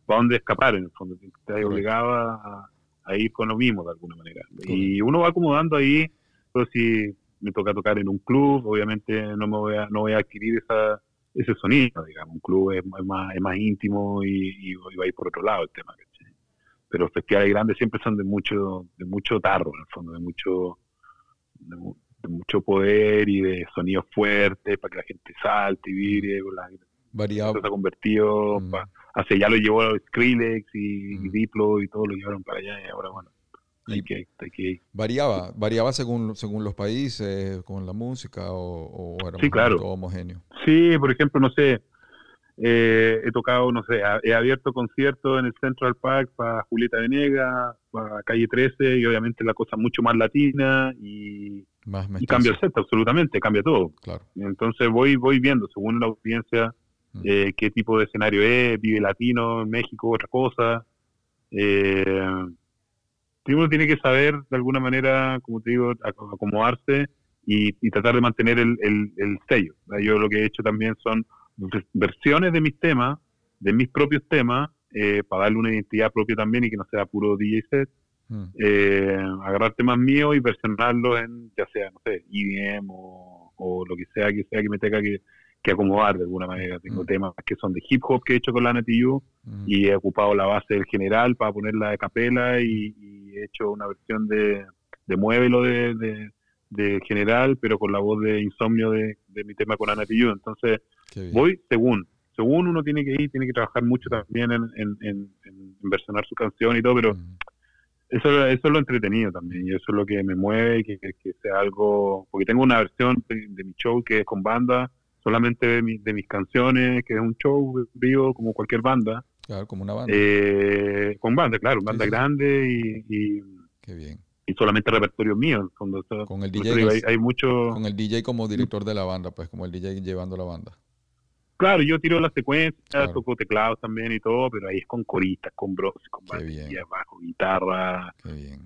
[0.07, 1.17] para dónde escapar en el fondo.
[1.17, 1.69] Te Correcto.
[1.69, 2.71] obligado a,
[3.05, 4.41] a ir con lo mismo de alguna manera.
[4.67, 6.11] Y uno va acomodando ahí,
[6.53, 10.13] pero si me toca tocar en un club, obviamente no me voy a, no voy
[10.13, 11.01] a adquirir esa
[11.35, 12.35] ese sonido, digamos.
[12.35, 15.29] Un club es, es más, es más íntimo y, y, y va a ir por
[15.29, 16.33] otro lado el tema, ¿cachai?
[16.89, 20.79] Pero festivales grandes siempre son de mucho, de mucho tarro, en el fondo, de mucho,
[21.61, 21.77] de,
[22.23, 26.55] de mucho poder y de sonidos fuertes para que la gente salte y vire, con
[26.57, 26.69] la,
[27.13, 28.71] Variaba, esto se ha convertido, Mm.
[28.71, 31.31] pa- hacia allá lo llevó Skrillex y, y Mm.
[31.33, 33.31] Diplo y todo lo llevaron para allá y ahora bueno,
[33.87, 39.29] hay que, hay que variaba, variaba según, según los países, con la música o, o
[39.29, 39.77] era Sí, claro.
[39.79, 40.43] homogéneo.
[40.65, 41.81] Sí, por ejemplo, no sé,
[42.63, 47.77] eh, he tocado, no sé, he abierto conciertos en el Central Park para Julieta Venegas,
[47.91, 52.59] para Calle 13 y obviamente la cosa mucho más latina y, Más y cambia el
[52.61, 53.93] set absolutamente, cambia todo.
[54.03, 54.25] Claro.
[54.37, 56.75] Entonces voy voy viendo según la audiencia
[57.15, 57.21] Mm.
[57.25, 60.85] eh, qué tipo de escenario es, vive latino en México, otra cosa.
[61.51, 62.05] Eh,
[63.47, 67.07] uno tiene que saber de alguna manera, como te digo, ac- acomodarse
[67.47, 69.75] y, y tratar de mantener el, el, el sello.
[70.03, 71.25] Yo lo que he hecho también son
[71.93, 73.19] versiones de mis temas,
[73.61, 77.07] de mis propios temas, eh, para darle una identidad propia también y que no sea
[77.07, 77.89] puro DJ set
[78.31, 78.45] Mm.
[78.63, 83.97] eh, agarrar temas míos y versionarlos en, ya sea, no sé, EDM o, o lo
[83.97, 85.23] que sea que sea que me tenga que,
[85.63, 86.79] que acomodar de alguna manera.
[86.79, 87.07] Tengo Mm.
[87.07, 89.65] temas que son de hip hop que he hecho con Lana TU Mm.
[89.67, 93.71] y he ocupado la base del general para ponerla de capela y, y he hecho
[93.73, 94.63] una versión de,
[95.07, 96.31] de Muévelo de, de,
[96.71, 100.31] de general, pero con la voz de Insomnio de, de mi tema con Ana TU.
[100.31, 100.81] Entonces,
[101.33, 102.07] voy según.
[102.37, 106.25] Según uno tiene que ir, tiene que trabajar mucho también en, en, en, en versionar
[106.27, 107.37] su canción y todo, pero Mm.
[108.11, 111.13] eso, eso es lo entretenido también y eso es lo que me mueve, que, que,
[111.23, 114.91] que sea algo, porque tengo una versión de, de mi show que es con banda
[115.23, 119.67] solamente de, mi- de mis canciones, que es un show vivo como cualquier banda, Claro,
[119.67, 120.13] como una banda.
[120.17, 122.11] eh, con banda, claro, banda Sí, sí.
[122.11, 123.43] grande y, y,
[123.83, 124.19] Qué bien.
[124.49, 125.71] Y solamente repertorio mío.
[125.77, 127.71] Cuando, está- Con el DJ digo, hay, mucho...
[127.75, 130.73] Con el DJ como director de la banda, pues como el DJ llevando la banda.
[131.59, 133.13] Claro, yo tiro la secuencia, Claro.
[133.13, 137.19] toco teclados también y todo, pero ahí es con coristas, con bros, con batería, bajo,
[137.19, 138.15] guitarra,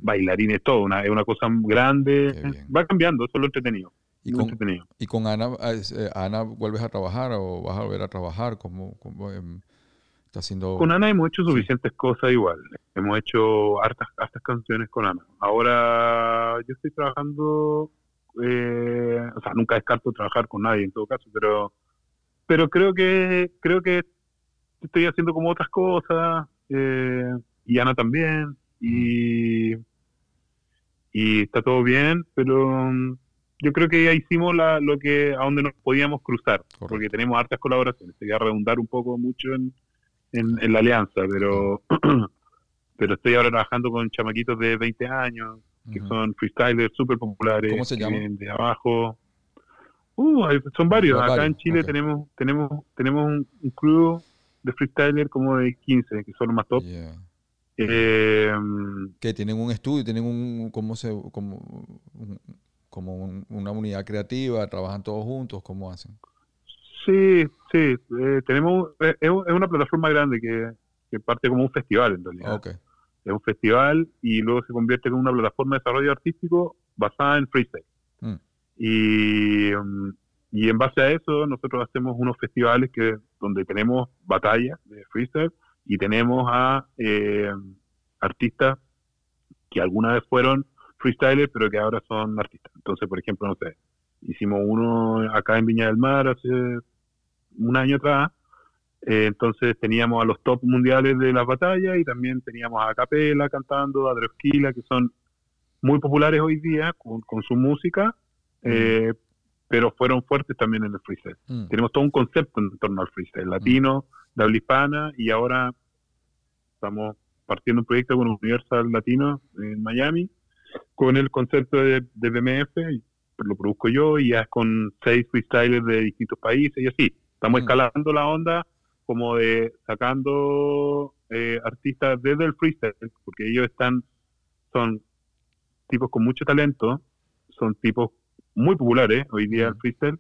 [0.01, 0.83] bailarines, todo.
[0.83, 2.33] Una, es una cosa grande.
[2.75, 3.93] Va cambiando, eso es lo entretenido.
[4.25, 4.87] Y con, entretenido.
[5.01, 8.57] y con Ana, eh, Ana, ¿vuelves a trabajar o vas a volver a trabajar?
[8.57, 9.61] ¿Cómo, cómo, em,
[10.33, 10.79] está haciendo?
[10.79, 12.59] Con Ana hemos hecho suficientes cosas igual.
[12.95, 15.23] Hemos hecho hartas, hartas canciones con Ana.
[15.39, 17.91] Ahora yo estoy trabajando,
[18.43, 21.73] eh, o sea, nunca descarto trabajar con nadie en todo caso, pero
[22.47, 24.05] pero creo que creo que
[24.81, 27.31] estoy haciendo como otras cosas eh,
[27.67, 29.75] y Ana también y
[31.13, 33.19] y está todo bien, pero mm,
[33.59, 37.39] yo creo que ya hicimos la, lo que a donde nos podíamos cruzar, porque tenemos
[37.39, 38.17] hartas colaboraciones.
[38.19, 39.75] Sería redundar un poco mucho en,
[40.33, 41.83] en, en la alianza, pero
[42.97, 45.59] pero estoy ahora trabajando con chamaquitos de 20 años
[45.93, 47.73] que son freestylers súper populares.
[47.73, 49.19] ¿Cómo se vienen de abajo.
[50.15, 51.19] Uh, hay- son varios.
[51.21, 54.23] Acá varios, en Chile tenemos tenemos tenemos un, un crew
[54.63, 56.85] de freestyler como de 15, que son los más top.
[56.85, 57.17] Yeah.
[57.79, 58.53] Eh,
[59.19, 61.89] que tienen un estudio, tienen un, ¿cómo se, como,
[62.89, 66.17] como un- una unidad creativa, trabajan todos juntos, ¿cómo hacen?
[67.05, 67.97] Sí, sí.
[68.21, 70.71] eh, tenemos eh, es, un- es una plataforma grande que,
[71.11, 72.55] que parte como un festival en realidad.
[73.25, 77.47] Es un festival y luego se convierte en una plataforma de desarrollo artístico basada en
[77.49, 77.85] freestyle.
[78.21, 78.35] Mm.
[78.79, 80.13] Y, um,
[80.51, 85.53] y en base a eso nosotros hacemos unos festivales que donde tenemos batallas de freestyle
[85.87, 87.51] y tenemos a eh,
[88.21, 88.79] artistas
[89.71, 90.67] que alguna vez fueron
[90.99, 92.73] freestylers pero que ahora son artistas.
[92.77, 93.77] Entonces, por ejemplo, no sé,
[94.23, 96.49] hicimos uno acá en Viña del Mar hace
[97.59, 98.31] un año atrás.
[99.05, 103.49] Eh, entonces teníamos a los top mundiales de las batallas y también teníamos a Capela
[103.49, 105.13] cantando, a Drosquila, que son
[105.81, 108.15] muy populares hoy día con, con su música,
[108.63, 109.13] eh,
[109.67, 111.37] pero fueron fuertes también en el freestyle.
[111.49, 111.67] Mm.
[111.67, 115.73] Tenemos todo un concepto en torno al freestyle, latino, de habla hispana, y ahora
[116.75, 120.31] estamos partiendo un proyecto con Universal Latino en Miami,
[120.95, 122.77] con el concepto de, de BMF,
[123.39, 127.17] lo produzco yo, y ya es con seis freestylers de distintos países, y así.
[127.43, 127.65] Estamos Mm.
[127.65, 128.67] escalando la onda
[129.05, 134.05] como de sacando eh, artistas desde el freestyle, porque ellos están,
[134.73, 135.03] son
[135.89, 137.03] tipos con mucho talento,
[137.49, 138.11] son tipos
[138.55, 139.79] muy populares hoy día el Mm.
[139.79, 140.19] freestyle,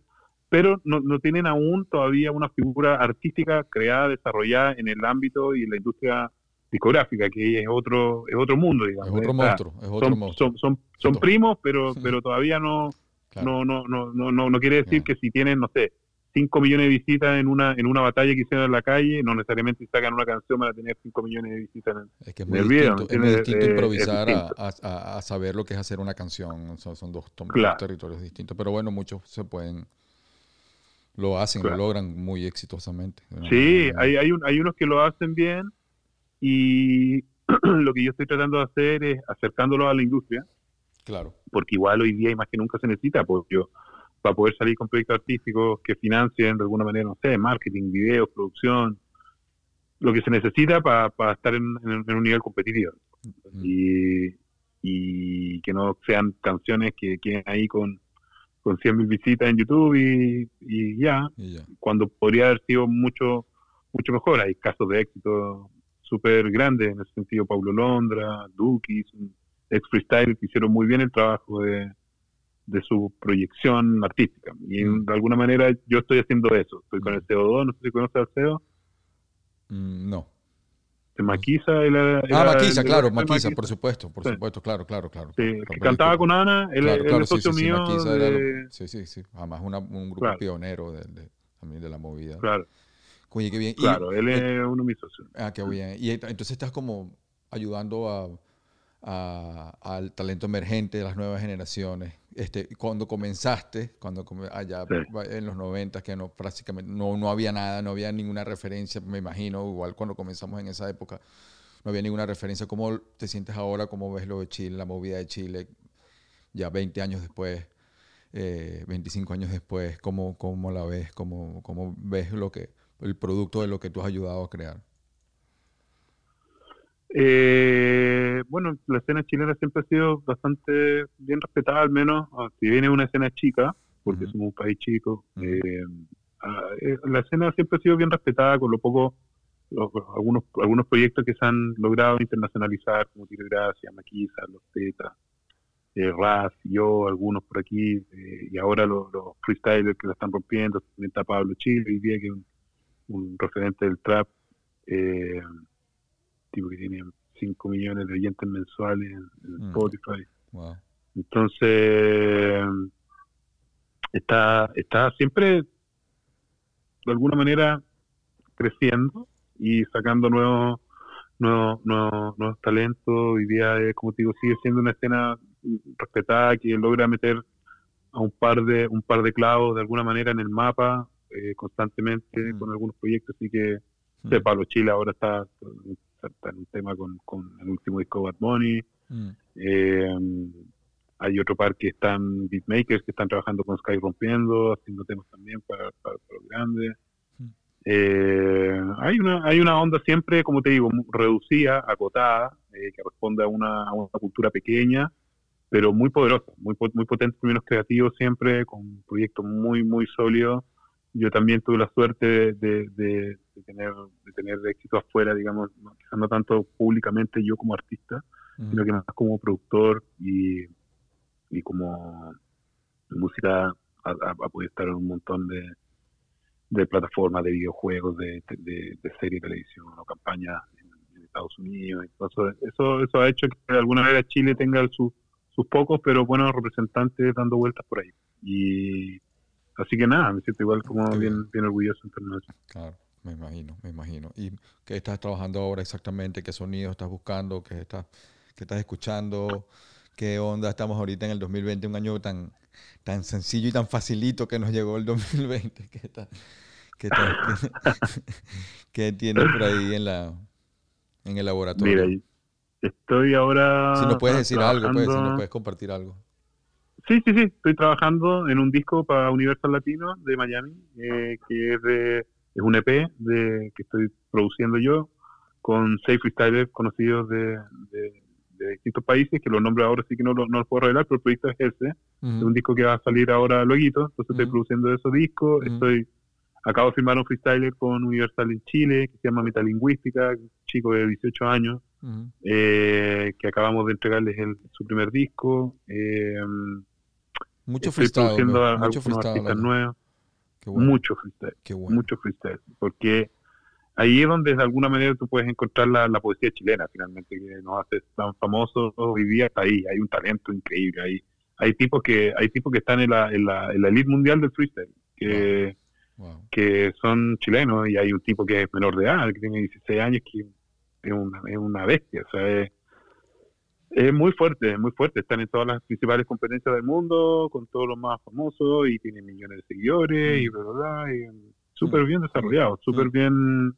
[0.49, 5.63] pero no, no tienen aún todavía una figura artística creada, desarrollada en el ámbito y
[5.63, 6.29] en la industria
[6.73, 9.13] discográfica, que es otro, es otro mundo, digamos.
[9.13, 10.49] Es otro sea, monstruo, es otro son, monstruo.
[10.49, 12.97] son, son, son primos, pero, pero todavía no,
[13.31, 13.65] Claro.
[13.65, 15.93] no, no, no, no, no, no quiere decir que si tienen, no sé,
[16.35, 19.35] 5 millones de visitas en una, en una batalla que hicieron en la calle, no
[19.35, 21.95] necesariamente si sacan una canción van a tener 5 millones de visitas.
[21.97, 23.71] En, Es que es en muy el video, distinto, ¿me es muy distinto Eh, es
[23.71, 24.55] improvisar a- distinto.
[24.63, 26.79] a, a- a saber lo que es hacer una canción.
[26.79, 27.31] Son, son dos,
[27.79, 28.57] territorios distintos.
[28.57, 29.85] Pero bueno, muchos se pueden,
[31.17, 31.77] lo hacen, Claro.
[31.77, 33.23] lo logran muy exitosamente.
[33.51, 35.71] Sí, hay, hay, un- hay unos que lo hacen bien
[36.41, 37.21] y
[37.63, 40.47] lo que yo estoy tratando de hacer es acercándolo a la industria,
[41.05, 41.35] Claro.
[41.51, 43.69] porque igual hoy día y más que nunca se necesita apoyo
[44.23, 48.29] para poder salir con proyectos artísticos que financien de alguna manera, no sé, marketing, videos,
[48.35, 48.99] producción,
[50.01, 52.93] lo que se necesita para estar en, en- en un nivel competitivo.
[53.53, 53.61] Mm.
[53.65, 54.37] Y,
[54.83, 58.01] y que no sean canciones que queden ahí con,
[58.63, 61.65] con 100.000 visitas en YouTube y, y ya, Y ya.
[61.79, 63.47] cuando podría haber sido mucho
[63.93, 64.41] mucho mejor.
[64.41, 65.69] Hay casos de éxito
[66.01, 69.05] súper grandes, en ese sentido, Paulo Londra, Dukis,
[69.69, 71.93] ex freestyle que hicieron muy bien el trabajo de,
[72.67, 74.53] de su proyección artística.
[74.69, 75.05] Y Mm.
[75.07, 76.81] de alguna manera yo estoy haciendo eso.
[76.85, 77.17] Estoy con Mm.
[77.17, 78.63] el CO2, no sé si conoces al CO.
[79.69, 80.29] Mm, no.
[81.17, 81.73] Se Maquisa.
[81.83, 84.31] Era- Ah, Maquisa, claro, Maquisa, por supuesto, por Sí.
[84.31, 85.31] supuesto, claro, claro, claro.
[85.37, 87.77] Sí, que cantaba con Ana, él, Claro, él claro, es sí, socio mío.
[87.77, 89.23] Lo- de- sí, sí, sí.
[89.35, 90.39] Además, una- un grupo Claro.
[90.39, 92.39] pionero de, de- también de la movida.
[92.39, 92.67] Claro,
[93.35, 93.71] Oye, qué bien.
[93.71, 95.27] Y- claro, él eh, es uno de mis socios.
[95.35, 95.97] Ah, qué bien.
[95.99, 97.17] Y ent- entonces estás como
[97.51, 98.29] ayudando a,
[99.03, 102.13] a- al talento emergente de las nuevas generaciones.
[102.35, 104.95] Este, cuando comenzaste, cuando allá Sí.
[105.31, 109.19] en los 90, que no prácticamente no, no había nada, no había ninguna referencia, me
[109.19, 111.21] imagino, igual cuando comenzamos en esa época,
[111.85, 112.67] no había ninguna referencia.
[112.67, 113.87] ¿Cómo te sientes ahora?
[113.87, 115.69] ¿Cómo ves lo de Chile, la movida de Chile,
[116.53, 117.67] ya 20 años después,
[118.33, 119.99] eh, 25 años después?
[119.99, 121.13] ¿Cómo, cómo la ves?
[121.13, 124.81] ¿Cómo, ¿Cómo ves lo que el producto de lo que tú has ayudado a crear?
[127.15, 132.69] Eh, bueno, la escena chilena siempre ha sido bastante bien respetada, al menos, ah, si
[132.71, 135.61] viene una escena chica, porque somos un país chico, eh,
[136.43, 139.15] ah, eh, la escena siempre ha sido bien respetada con lo poco,
[139.71, 145.13] los- algunos algunos proyectos que se han logrado internacionalizar, como Tiro Gracia, Maquisa, Los Tetas,
[145.95, 150.33] eh, Raz, yo, algunos por aquí, eh, y ahora los, los freestylers que la están
[150.33, 152.45] rompiendo, también está Pablo Chile, hoy día que es un,
[153.09, 154.29] un referente del trap,
[154.87, 155.41] eh,
[156.53, 157.03] tipo que tiene
[157.41, 159.69] 5 millones de oyentes mensuales en, en Mm.
[159.69, 160.25] Spotify.
[160.53, 160.77] Wow.
[161.15, 162.65] Entonces,
[164.13, 167.83] está, está siempre, de alguna manera,
[168.55, 170.81] creciendo y sacando nuevos,
[171.39, 173.03] nuevos, nuevos, nuevos talentos.
[173.07, 175.37] Hoy día, eh, como te digo, sigue siendo una escena
[175.99, 177.43] respetada que logra meter
[178.13, 181.55] a un par de un par de clavos de alguna manera en el mapa eh,
[181.55, 182.59] constantemente Mm.
[182.59, 183.79] con algunos proyectos así que
[184.25, 184.29] Mm.
[184.29, 185.47] sé, Pablo Chile ahora está,
[186.29, 188.83] está en un tema con, con el último disco de Bad Bunny
[189.13, 189.29] Mm.
[189.57, 190.17] eh,
[191.19, 195.61] hay otro par que están beatmakers que están trabajando con Sky Rompiendo, haciendo temas también
[195.61, 196.97] para, para, para los grandes.
[197.39, 197.47] Mm.
[197.85, 203.45] Eh, hay una hay una onda siempre, como te digo, reducida, acotada, eh, que responde
[203.45, 205.13] a una, a una cultura pequeña,
[205.69, 210.65] pero muy poderosa, muy, muy potente en términos creativos siempre, con proyectos muy, muy sólidos.
[211.15, 213.93] Yo también tuve la suerte de, de- de- de tener,
[214.25, 218.23] de tener éxito afuera, digamos, no- quizás no tanto públicamente yo como artista,
[218.71, 220.65] sino que más como productor y,
[221.51, 222.35] y como
[223.11, 223.75] música a,
[224.11, 225.71] a- a poder estar en un montón de,
[226.71, 231.59] de plataformas de videojuegos, de, de, de series de televisión o campañas en, en Estados
[231.59, 232.05] Unidos.
[232.05, 235.13] Entonces, eso, eso ha hecho que de alguna manera Chile tenga su-
[235.51, 238.11] sus pocos, pero buenos representantes dando vueltas por ahí.
[238.43, 239.19] Y
[239.77, 241.19] así que nada, me siento igual como bien.
[241.19, 242.55] bien, bien orgulloso en términos de eso.
[242.67, 244.33] Claro, me imagino, me imagino.
[244.37, 244.51] ¿Y
[244.85, 246.43] qué estás trabajando ahora exactamente?
[246.43, 247.63] ¿Qué sonido estás buscando?
[247.63, 248.07] ¿Qué estás,
[248.55, 249.67] qué estás escuchando?
[250.17, 250.71] ¿Qué onda?
[250.71, 252.53] Estamos ahorita en el 2020, un año tan,
[253.05, 255.89] tan sencillo y tan facilito que nos llegó el 2020.
[255.91, 256.29] ¿Qué, está,
[256.99, 257.37] qué, está-
[258.93, 260.35] qué tienes por ahí en, la,
[261.25, 261.97] en el laboratorio?
[261.97, 262.21] Mira,
[262.83, 263.63] estoy ahora...
[263.93, 266.17] si nos puedes decir algo, pues, si nos puedes compartir algo.
[267.09, 267.43] Sí, sí, sí.
[267.43, 272.63] Estoy trabajando en un disco para Universal Latino de Miami, eh, que es, de, es
[272.63, 275.09] un EP de, que estoy produciendo yo
[275.61, 277.59] con seis freestylers conocidos de,
[277.91, 278.23] de-
[278.59, 281.17] de distintos países, que los nombres ahora sí que no, no los puedo revelar, pero
[281.17, 281.89] el proyecto es ese.
[281.89, 282.47] Es Ujú.
[282.47, 285.67] un disco que va a salir ahora luego, entonces estoy produciendo esos discos.
[285.67, 286.07] Estoy
[286.65, 290.93] Acabo de firmar un freestyler con Universal en Chile, que se llama Metalingüística, un chico
[290.95, 291.83] de 18 años,
[292.45, 295.75] eh, que acabamos de entregarles el- su primer disco.
[295.89, 296.37] Eh,
[297.73, 299.57] Mucho estoy freestyle, produciendo a mucho freestyle.
[299.63, 299.97] nuevos,
[300.61, 301.97] Qué bueno, mucho freestyle, qué bueno.
[301.97, 303.31] mucho freestyle, porque
[303.97, 307.63] ahí es donde de alguna manera tú puedes encontrar la, la poesía chilena, finalmente, que
[307.63, 311.25] nos hace tan famosos hoy día, está ahí, hay un talento increíble, hay,
[311.57, 314.41] hay tipos que hay tipos que están en la, en la, en la elite mundial
[314.41, 315.77] del freestyle, que,
[316.17, 316.47] Wow.
[316.51, 320.01] que son chilenos, y hay un tipo que es menor de edad, que tiene 16
[320.01, 320.41] años, que
[321.03, 322.71] es una, es una bestia, o sea, es,
[323.95, 325.21] es muy fuerte, es muy fuerte.
[325.21, 329.27] Están en todas las principales competencias del mundo, con todos los más famosos, y tienen
[329.27, 333.75] millones de seguidores, y bla, bla, bla, y súper bien desarrollado, súper bien,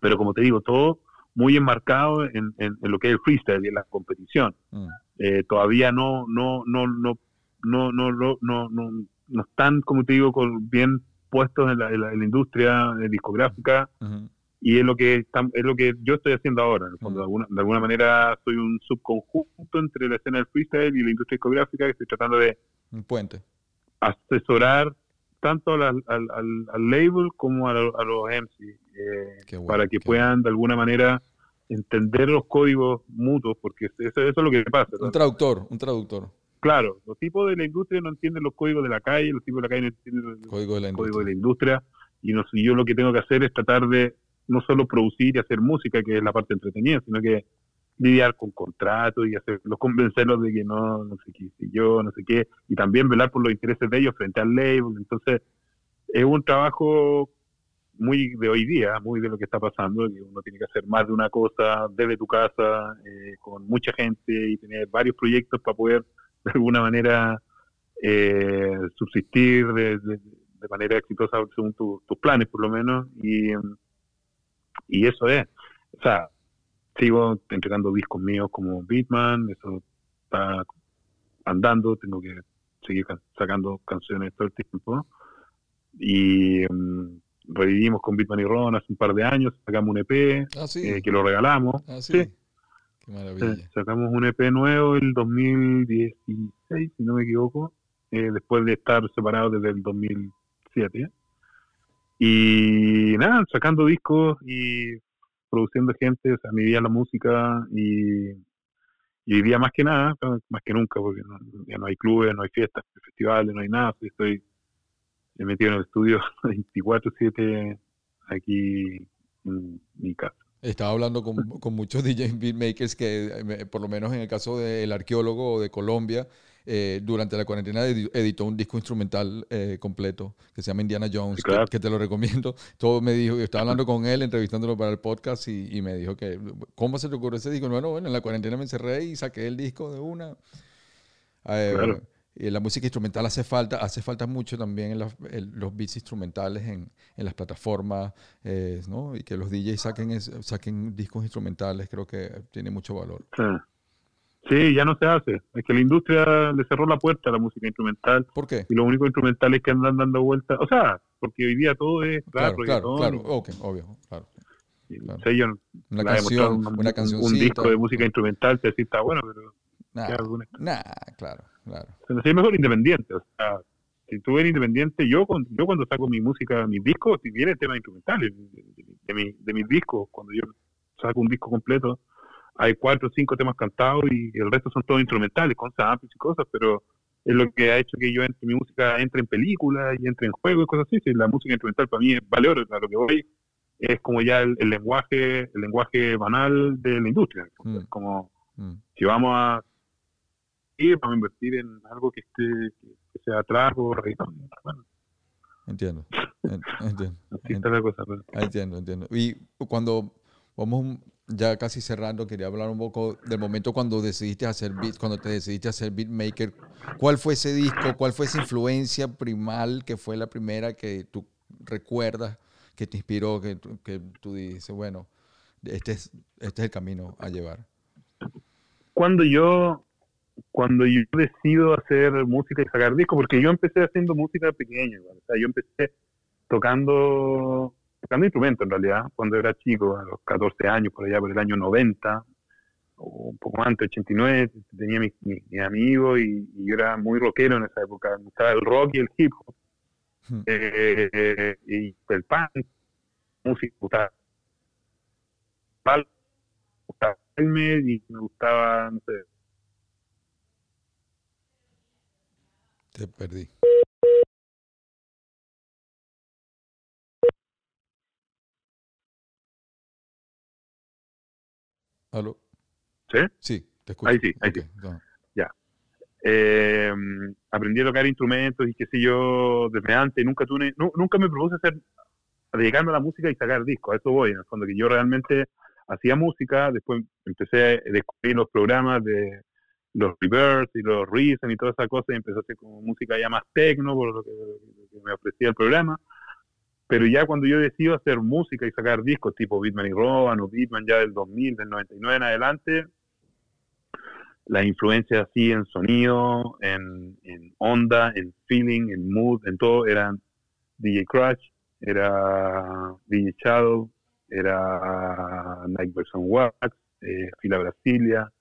[0.00, 0.98] pero como te digo, todo
[1.34, 4.54] muy enmarcado en, en, en lo que es el freestyle y en la competición.
[4.70, 4.86] Mm.
[5.18, 7.18] Eh, todavía no, no, no, no,
[7.62, 8.90] no, no, no, no, no,
[9.28, 13.88] no están, como te digo, con, bien puestos en la, en la, industria eh, discográfica.
[14.68, 15.14] Y es lo que
[15.54, 17.20] es lo que yo estoy haciendo ahora en el fondo Mm.
[17.20, 21.10] de, alguna, de alguna manera soy un subconjunto entre la escena del freestyle y la
[21.12, 22.58] industria discográfica que estoy tratando de
[22.90, 23.42] Un puente.
[24.00, 24.92] asesorar
[25.40, 30.00] tanto al, al, al- al label como a, a los MC eh, bueno, para que
[30.00, 31.22] puedan de alguna manera
[31.68, 36.28] entender los códigos mutuos porque eso, eso es lo que pasa Un traductor, un traductor.
[36.60, 39.62] claro los tipos de la industria no entienden los códigos de la calle los tipos
[39.62, 41.82] de la calle no entienden los Código de la códigos de la industria
[42.22, 44.14] y no sé, yo lo que tengo que hacer es tratar de
[44.48, 47.44] no solo producir y hacer música que es la parte entretenida sino que
[47.98, 52.10] lidiar con contratos y hacerlos convencerlos de que no no sé qué sé yo no
[52.12, 54.94] sé qué y también velar por los intereses de ellos frente al label.
[54.98, 55.42] Entonces
[56.08, 57.30] es un trabajo
[57.98, 60.86] muy de hoy día, muy de lo que está pasando, que uno tiene que hacer
[60.86, 64.22] más de una cosa desde tu casa, eh, con mucha gente
[64.52, 66.02] y tener varios proyectos para poder
[66.44, 67.42] de alguna manera
[68.02, 70.20] eh, subsistir de, de-
[70.60, 73.08] de manera exitosa según tu- tus planes por lo menos.
[73.22, 73.52] Y,
[74.88, 75.46] y eso es,
[75.98, 76.28] o sea,
[76.98, 79.82] sigo entregando discos míos como Beatman, eso
[80.24, 80.62] está
[81.44, 82.34] andando, tengo que
[82.86, 85.06] seguir can- sacando canciones todo el tiempo
[85.98, 90.46] y mm, revivimos con Bitman y Ron hace un par de años, sacamos un EP
[90.56, 90.86] Ah, sí.
[90.88, 91.82] eh, que lo regalamos.
[91.88, 92.24] Ah, sí.
[92.24, 92.30] sí.
[93.04, 93.52] Qué maravilla.
[93.52, 97.72] Eh, sacamos un EP nuevo el 2016, si no me equivoco,
[98.10, 101.10] eh, después de estar separados desde el 2007.
[102.18, 104.96] Y nada, sacando discos y
[105.50, 108.30] produciendo gente, o sea, mi vida la música y,
[109.26, 110.14] y día más que nada,
[110.48, 113.68] más que nunca, porque no, ya no hay clubes, no hay fiestas, festivales, no hay
[113.68, 114.42] nada, estoy
[115.36, 117.78] metido en el estudio 24/7
[118.28, 119.06] aquí
[119.44, 120.36] en mi casa.
[120.62, 124.58] Estaba hablando con, con muchos DJ beatmakers que, eh, por lo menos en el caso
[124.58, 126.26] del arqueólogo de Colombia,
[126.68, 131.40] eh, durante la cuarentena editó un disco instrumental eh, completo que se llama Indiana Jones,
[131.70, 132.56] que, te lo recomiendo.
[132.76, 136.16] Todo me dijo, yo estaba hablando con él, entrevistándolo para el podcast y, me dijo
[136.16, 136.40] que,
[136.74, 137.68] ¿cómo se te ocurrió ese disco?
[137.68, 140.36] Bueno, bueno, en la cuarentena me encerré y saqué el disco de una.
[141.44, 142.00] Eh,
[142.34, 146.90] y la música instrumental hace falta, hace falta mucho también en los, beats instrumentales en,
[147.16, 148.12] en las plataformas,
[148.88, 149.14] ¿no?
[149.14, 153.24] Y que los DJs saquen, saquen discos instrumentales, creo que tiene mucho valor.
[153.36, 153.44] Sí.
[154.48, 155.42] Sí, ya no se hace.
[155.54, 158.26] Es que la industria le cerró la puerta a la música instrumental.
[158.32, 158.64] ¿Por qué?
[158.68, 162.24] Y los únicos instrumentales que andan dando vueltas, o sea, porque hoy día todo es
[162.30, 164.26] claro, claro, claro, okay, obvio, claro.
[164.88, 169.52] una, canción, un, una un, disco de música instrumental, te decís está bueno, pero
[169.94, 170.06] nah,
[171.16, 171.88] claro, claro.
[172.24, 173.60] es mejor independiente, o sea,
[174.08, 177.78] si tú eres independiente, yo, yo cuando saco mi música, mis discos, si viene temas
[177.78, 178.32] instrumentales
[179.06, 180.42] de, mi, de mis discos, cuando yo
[181.00, 181.98] saco un disco completo,
[182.58, 186.18] hay cuatro o cinco temas cantados y el resto son todos instrumentales, con samples y
[186.18, 186.82] cosas, pero
[187.24, 190.26] es lo que ha hecho que yo entre mi música entre en películas y entre
[190.26, 191.00] en juegos y cosas así.
[191.12, 193.26] la música instrumental para mí es vale a lo que voy
[193.78, 197.46] es como ya el, lenguaje el lenguaje banal de la industria.
[197.64, 197.78] Mm.
[197.88, 198.72] Como mm.
[198.96, 199.62] si vamos a
[200.78, 202.74] ir, vamos a invertir en algo que esté
[203.12, 203.94] que sea atrás o
[204.64, 204.84] Bueno.
[205.66, 206.06] Entiendo.
[206.80, 207.16] entiendo.
[207.30, 208.04] Así está la cosa.
[208.32, 209.06] Entiendo, entiendo.
[209.10, 209.34] Y
[209.68, 210.12] cuando
[210.56, 210.98] vamos
[211.28, 215.68] ya casi cerrando, quería hablar un poco del momento cuando decidiste hacer cuando te decidiste
[215.68, 216.52] hacer beatmaker.
[216.98, 217.96] ¿Cuál fue ese disco?
[217.96, 221.26] ¿Cuál fue esa influencia primal que fue la primera que tú
[221.64, 222.38] recuerdas,
[222.76, 225.08] que te inspiró, que, que tú dices, bueno,
[225.64, 227.66] este es, este es el camino a llevar?
[228.94, 229.84] Cuando yo,
[230.52, 235.26] cuando yo decido hacer música y sacar discos, porque yo empecé haciendo música pequeña, o
[235.26, 235.92] sea, yo empecé
[236.48, 237.74] tocando
[238.06, 241.38] tocando instrumento en realidad, cuando era chico, a los 14 años, por allá por el
[241.38, 242.24] año 90,
[242.98, 247.64] o un poco antes, 89, tenía mis mi, amigos y, yo era muy rockero en
[247.64, 249.54] esa época, me gustaba el rock y el hip hop,
[250.28, 250.42] hmm.
[250.46, 252.66] eh, y el punk,
[253.42, 254.12] música, me gustaba,
[255.84, 256.04] me
[256.86, 259.24] gustaba y me gustaba, no sé.
[262.92, 263.55] Te perdí.
[272.16, 272.38] ¿Aló?
[273.12, 273.18] ¿Sí?
[273.38, 274.10] Sí, te escucho.
[274.10, 274.62] Ahí sí, ahí sí.
[275.34, 275.50] Ya.
[276.24, 276.90] Eh,
[277.50, 280.24] aprendí a tocar instrumentos y qué sé yo desde antes.
[280.24, 281.78] Nunca, tuve, nunca me propuse hacer,
[282.54, 283.92] dedicarme a la música y sacar discos.
[283.92, 285.44] A eso voy, en el fondo, que yo realmente
[285.88, 289.42] hacía música, después empecé a descubrir los programas de
[289.92, 293.18] los reverse y los reason y todas esas cosas y empecé a hacer como música
[293.18, 294.30] ya más tecno por lo que
[295.02, 295.98] me ofrecía el programa
[296.88, 300.48] pero ya cuando yo decido hacer música y sacar discos tipo Beatman y Roban o
[300.48, 302.86] Beatman ya del 2000, del 99 en adelante,
[304.46, 307.16] la influencia así en sonido, en,
[307.58, 310.20] onda, en feeling, en mood, en todo, eran
[310.78, 313.90] DJ Crush, era DJ Shadow,
[314.28, 316.56] era Nike Version Wax,
[317.00, 318.32] eh, Fila Brasilia.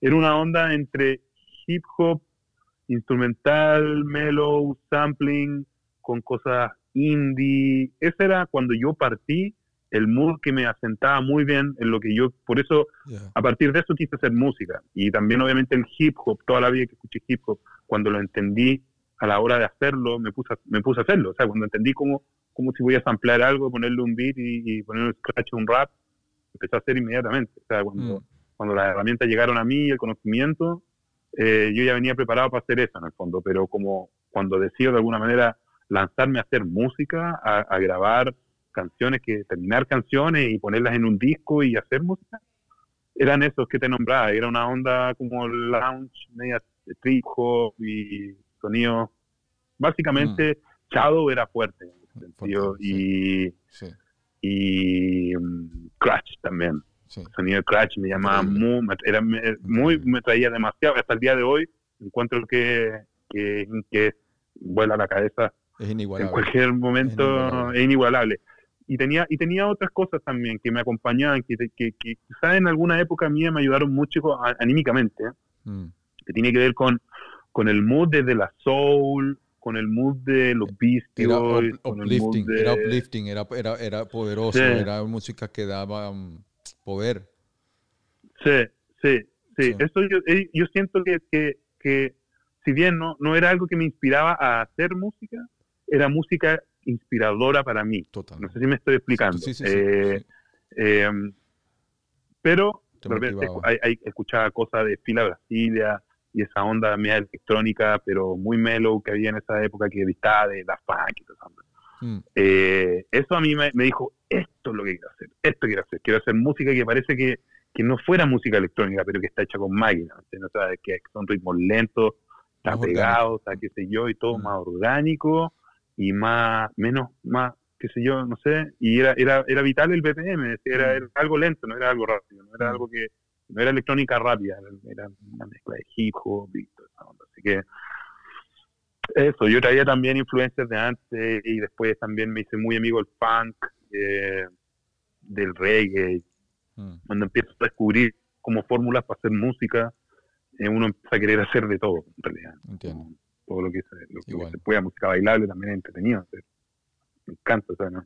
[0.00, 1.20] Era una onda entre
[1.66, 2.22] hip hop,
[2.86, 5.66] instrumental, mellow, sampling,
[6.00, 7.90] con cosas indie.
[8.00, 9.54] Ese era cuando yo partí
[9.90, 12.88] el mood que me asentaba muy bien en lo que yo, por eso
[13.34, 14.82] a partir de eso quise hacer música.
[14.94, 18.20] Y también obviamente el hip hop, toda la vida que escuché hip hop, cuando lo
[18.20, 18.82] entendí
[19.18, 21.30] a la hora de hacerlo, me puse a, me puse a hacerlo.
[21.30, 22.22] O sea, cuando entendí cómo,
[22.52, 25.90] cómo si voy a samplear algo, ponerle un beat y, ponerle un scratch, un rap,
[26.54, 27.52] empecé a hacer inmediatamente.
[27.56, 28.24] O sea, cuando, mm.
[28.56, 30.82] cuando las herramientas llegaron a mí, el conocimiento,
[31.36, 34.92] eh, yo ya venía preparado para hacer eso en el fondo, pero como cuando decido
[34.92, 35.56] de alguna manera
[35.88, 38.34] lanzarme a hacer música, a, grabar
[38.72, 42.40] canciones, que terminar canciones y ponerlas en un disco y hacer música,
[43.14, 44.30] eran esos que te nombraba.
[44.30, 46.62] Era una onda como lounge, media
[47.00, 49.10] trip hop y sonido.
[49.78, 50.94] Básicamente, mm.
[50.94, 52.76] Shadow era fuerte en ese sentido.
[52.78, 53.52] y,
[54.40, 56.82] y um, Crash también.
[57.16, 59.20] El sonido de Crash me llamaba muy, era,
[59.62, 60.96] muy, me traía demasiado.
[60.96, 61.68] Hasta el día de hoy
[62.00, 62.92] encuentro que,
[63.30, 64.14] que, que
[64.60, 66.28] vuela la cabeza es inigualable.
[66.28, 68.40] En cualquier momento es inigualable.
[68.86, 72.66] Y tenía, y tenía otras cosas también que me acompañaban, que, que, que quizás en
[72.68, 74.20] alguna época mía me ayudaron mucho
[74.58, 75.24] anímicamente,
[75.64, 75.84] mm.
[76.24, 76.98] que tiene que ver con,
[77.52, 81.80] con el mood desde la soul, con el mood de los Beastie Era Boys, up-
[81.82, 84.64] con el mood uplifting, de- era uplifting, era, era, era poderoso, Sí.
[84.64, 86.42] era música que daba mm,
[86.82, 87.28] poder.
[88.42, 88.50] Sí,
[89.02, 89.24] sí, sí.
[89.58, 89.74] Sí.
[89.78, 92.14] Eso yo, eh, yo siento que, que, que
[92.64, 95.36] si bien no, no era algo que me inspiraba a hacer música,
[95.90, 98.02] era música inspiradora para mí.
[98.10, 98.40] Total.
[98.40, 99.38] No sé si me estoy explicando.
[99.38, 100.24] Sí, sí, sí, Eh,
[100.76, 101.10] eh,
[102.42, 108.00] pero de repente hay, hay- escuchaba cosas de Fila Brasilia y esa onda media electrónica,
[108.04, 111.36] pero muy mellow que había en esa época que distaba de la funk y toda
[111.36, 111.62] esa onda.
[112.00, 115.66] Mm, Eh, eso a mí me, me dijo, esto es lo que quiero hacer, esto
[115.66, 117.40] quiero hacer, quiero hacer música que parece que,
[117.74, 120.50] que no fuera música electrónica, pero que está hecha con máquinas, ¿entiendes?
[120.54, 122.12] o sea, que son ritmos lentos,
[122.58, 124.42] está Más pegado, o sea, qué sé yo, y todo Mm.
[124.42, 125.52] más orgánico
[125.98, 130.00] y más, menos, más, qué sé yo, no sé, y era, era, era vital el
[130.00, 130.96] BPM, era, Mm.
[130.96, 132.72] era algo lento, no era algo rápido, no era Mm.
[132.72, 133.08] algo que,
[133.50, 134.58] no era electrónica rápida,
[134.90, 137.62] era, una mezcla de hip hop y toda esa onda, así que
[139.14, 143.08] eso, yo traía también influencias de antes y después también me hice muy amigo del
[143.18, 143.56] funk,
[143.92, 144.46] eh,
[145.22, 146.22] del reggae.
[146.76, 146.94] mm.
[147.06, 149.92] Cuando empiezo a descubrir como fórmulas para hacer música,
[150.58, 152.54] eh, uno empieza a querer hacer de todo, en realidad.
[152.68, 153.06] Entiendo.
[153.48, 156.26] Todo lo que, se, lo que se pueda, música bailable también es entretenido.
[157.26, 158.04] Me encanta, o sea, ¿no?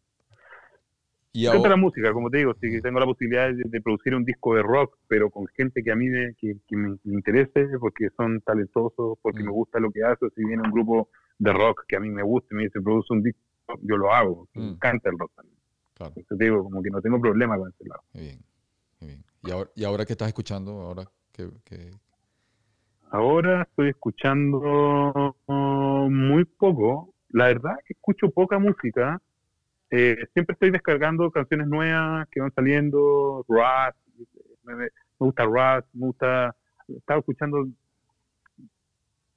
[1.35, 3.81] Y Me encanta la ahora, música, como te digo, que tengo la posibilidad de, de
[3.81, 6.91] producir un disco de rock, pero con gente que a mí me, que, que me,
[7.05, 9.47] me interese, porque son talentosos, porque Mm.
[9.47, 12.23] me gusta lo que hace, si viene un grupo de rock que a mí me
[12.23, 13.41] gusta y me dice, produce un disco,
[13.83, 14.69] yo lo hago, me Mm.
[14.75, 15.59] encanta el rock también.
[15.95, 18.03] claro, Entonces te digo, como que no tengo problema con ese lado.
[18.13, 18.41] qué bien,
[19.01, 19.25] bien.
[19.43, 20.73] ¿Y ahora, y ahora qué estás escuchando?
[20.83, 21.91] Ahora que, que-
[23.13, 25.37] Ahora estoy escuchando
[26.11, 29.21] muy poco, la verdad es que escucho poca música,
[29.91, 33.97] Eh, siempre estoy descargando canciones nuevas que van saliendo, Rust,
[34.65, 34.89] me,
[35.19, 36.57] gusta Rust, me gusta,
[36.89, 37.67] estaba escuchando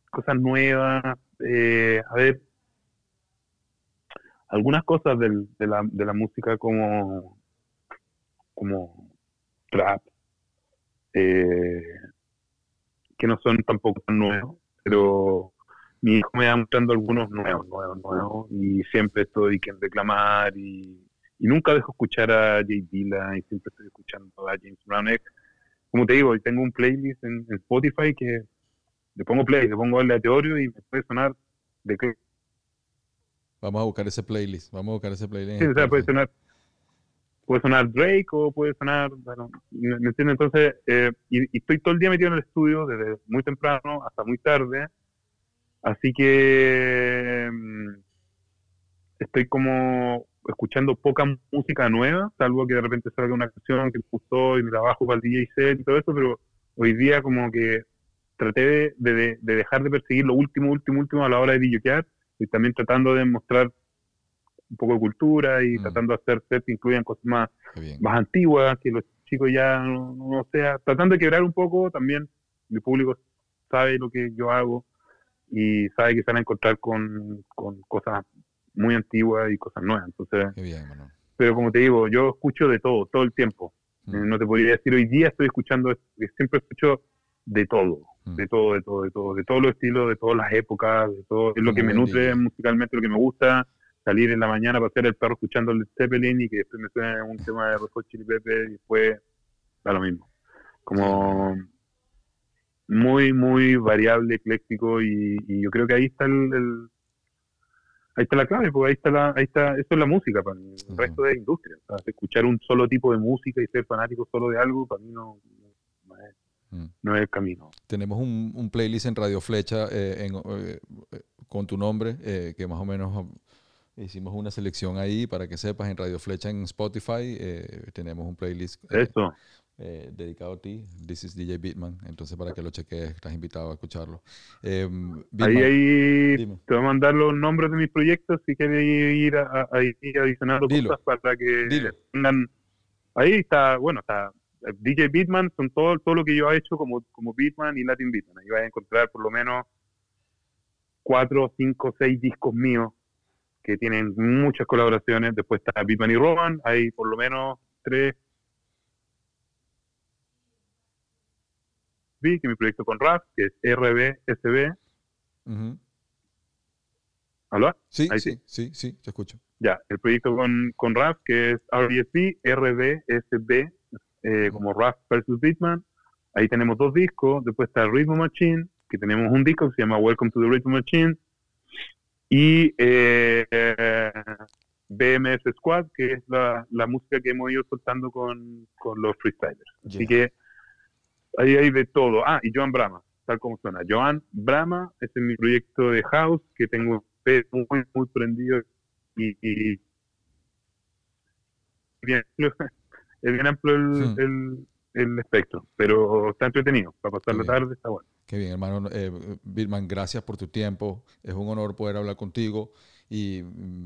[0.10, 1.04] cosas nuevas,
[1.46, 2.42] eh, a ver,
[4.50, 7.38] algunas cosas del- de, la, de la música como,
[8.56, 9.12] como
[9.72, 10.02] trap,
[11.14, 11.82] eh,
[13.18, 15.54] que no son tampoco tan nuevos, pero
[16.02, 21.00] mi hijo me va mostrando algunos nuevos, nuevos, nuevos, y siempre estoy que reclamar y,
[21.40, 25.08] y nunca dejo escuchar a Jay Dilla y siempre estoy escuchando a James Brown.
[25.92, 28.44] Como te digo, tengo un playlist en, en Spotify que
[29.16, 31.36] le pongo play, le pongo aleatorio y me puede sonar
[31.84, 32.14] de qué.
[33.62, 35.60] vamos a buscar ese playlist, vamos a buscar ese playlist.
[35.60, 36.30] Sí, o sea, puede sonar
[37.46, 40.34] puede sonar Drake o puede sonar, bueno, ¿me entiendes?
[40.40, 44.24] Entonces, eh, y, estoy todo el día metido en el estudio, desde muy temprano hasta
[44.24, 44.88] muy tarde,
[45.84, 47.90] así que mm,
[49.20, 54.06] estoy como escuchando poca música nueva, salvo que de repente salga una canción que me
[54.12, 56.40] gustó y me trabajo para el DJ set y todo eso, pero
[56.76, 57.82] hoy día como que
[58.38, 58.62] traté
[58.98, 62.06] de, de- de dejar de perseguir lo último, último, último a la hora de DJear
[62.40, 63.72] y también tratando de mostrar
[64.70, 65.82] un poco de cultura y Mm.
[65.84, 67.50] tratando de hacer sets que incluyan cosas más,
[68.00, 72.28] más antiguas, que los chicos ya no, no sea, tratando de quebrar un poco también,
[72.70, 73.18] mi público
[73.70, 74.86] sabe lo que yo hago
[75.52, 78.24] y sabe que se van a encontrar con, con cosas
[78.74, 80.06] muy antiguas y cosas nuevas.
[80.06, 81.10] Entonces, Qué bien, Manuel.
[81.38, 83.74] pero como te digo, yo escucho de todo, todo el tiempo.
[84.06, 84.16] Mm.
[84.16, 87.02] Eh, No te podría decir hoy día estoy escuchando, porque siempre escucho
[87.46, 88.36] de todo, Mm.
[88.36, 91.24] de todo, de todo, de todo, de todos los estilos, de todas las épocas, de
[91.30, 93.68] todo, es lo que me nutre musicalmente, lo que me gusta,
[94.06, 97.22] salir en la mañana, pasear el perro escuchando el Zeppelin y que después me suene
[97.24, 99.20] un tema de Hot Chili Peppers y después
[99.84, 100.30] da lo mismo.
[100.84, 101.58] Como
[102.88, 106.88] muy, muy variable, ecléctico y, y yo creo que ahí está el, el-
[108.16, 110.56] ahí está la clave, porque ahí está la, ahí está, eso es la música para
[110.56, 110.96] mí, el Ujú.
[111.02, 111.76] resto es industria.
[111.88, 115.02] O sea, escuchar un solo tipo de música y ser fanático solo de algo, para
[115.02, 115.40] mí no,
[116.08, 116.36] no, es,
[116.72, 116.86] Mm.
[117.04, 117.72] no es el camino.
[117.88, 120.80] Tenemos un, un playlist en Radio Flecha eh, en, eh,
[121.48, 123.28] con tu nombre, eh, que más o menos
[123.98, 125.90] hicimos una selección ahí para que sepas.
[125.90, 129.08] En Radio Flecha en Spotify eh, tenemos un playlist eh,
[129.78, 130.84] eh, dedicado a ti.
[131.08, 131.98] This is DJ Bitman.
[132.08, 134.22] Entonces, para que lo cheques, estás invitado a escucharlo.
[134.62, 136.60] Bitman, Ahí, ahí dime.
[136.66, 139.80] te voy a mandar los nombres de mis proyectos si quieres ir, a, a- a
[140.68, 140.90] Dilo.
[140.90, 141.92] cosas para que Dilo.
[142.12, 142.50] tengan.
[143.16, 144.32] Ahí está, bueno, está
[144.80, 148.12] DJ Beatman, son todo, todo lo que yo he hecho como, como Beatman y Latin
[148.12, 148.40] Beatman.
[148.40, 149.66] Ahí vas a encontrar por lo menos
[151.04, 152.92] cuatro, cinco, seis discos míos
[153.66, 155.36] que tienen muchas colaboraciones.
[155.36, 158.16] Después está Beatman y Roman, hay por lo menos tres.
[162.22, 164.76] Vi que mi proyecto con Raf, que es RBSB.
[165.46, 165.78] Ujú.
[167.50, 167.76] ¿Aló?
[167.90, 169.40] Sí, Ahí sí, sí, sí, te escucho.
[169.60, 173.72] Ya, el proyecto con, con RAF, que es RBSB, RBSB,
[174.24, 175.84] eh, como RAF versus Beatman.
[176.34, 177.46] Ahí tenemos dos discos.
[177.46, 180.72] Después está Rhythm Machine, que tenemos un disco que se llama Welcome to the Rhythm
[180.72, 181.16] Machine.
[182.30, 184.12] Y eh, eh,
[184.88, 189.64] BMS Squad, que es la, la música que hemos ido soltando con, con los freestylers.
[189.86, 190.34] Así que
[191.38, 192.24] ahí hay de todo.
[192.26, 193.82] Ah, y Joan Brahma, tal como suena.
[193.88, 197.04] Joan Brahma, ese es mi proyecto de house que tengo
[197.52, 198.62] muy, muy prendido
[199.16, 199.80] y, y
[202.02, 202.52] bien, es
[203.22, 206.94] bien amplio el, el, el espectro, pero está entretenido.
[207.02, 208.08] Para pasar la tarde está bueno.
[208.26, 208.90] Qué bien, hermano.
[208.92, 209.12] Eh,
[209.44, 211.04] Bitman, gracias por tu tiempo.
[211.22, 212.72] Es un honor poder hablar contigo.
[213.08, 213.44] Y,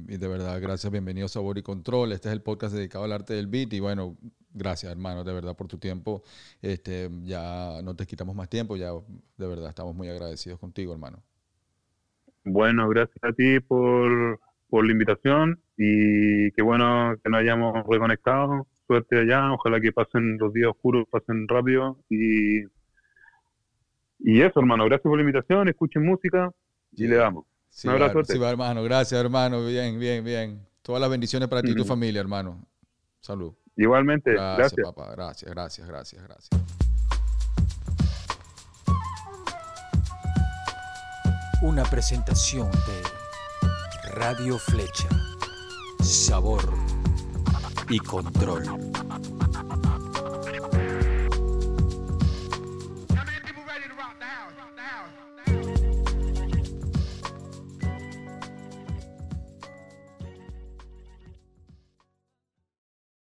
[0.07, 0.89] y de verdad, gracias.
[0.91, 2.13] Bienvenido a Sabor y Control.
[2.13, 3.73] Este es el podcast dedicado al arte del beat.
[3.73, 4.15] Y bueno,
[4.53, 6.23] gracias, hermano, de verdad, por tu tiempo.
[6.61, 8.77] Este, ya no te quitamos más tiempo.
[8.77, 11.21] Ya, de verdad, estamos muy agradecidos contigo, hermano.
[12.45, 18.67] Bueno, gracias a ti por, por la invitación y qué bueno que nos hayamos reconectado.
[18.87, 22.63] Suerte allá, ojalá que pasen los días oscuros, pasen rápido y,
[24.19, 26.51] y eso, hermano, gracias por la invitación, escuchen música
[26.93, 27.45] y le damos.
[27.69, 28.83] Sí, Un abrazo, sí, hermano.
[28.83, 29.65] Gracias, hermano.
[29.65, 30.65] Bien, bien, bien.
[30.81, 31.89] Todas las bendiciones para ti y tu Ujú.
[31.89, 32.65] familia, hermano.
[33.21, 33.53] Salud.
[33.75, 34.87] Igualmente, Gracias, gracias.
[34.95, 35.11] papá.
[35.11, 36.49] Gracias, gracias, gracias, gracias.
[41.61, 45.07] Una presentación de Radio Flecha.
[46.01, 46.63] Sabor
[47.89, 48.63] y control.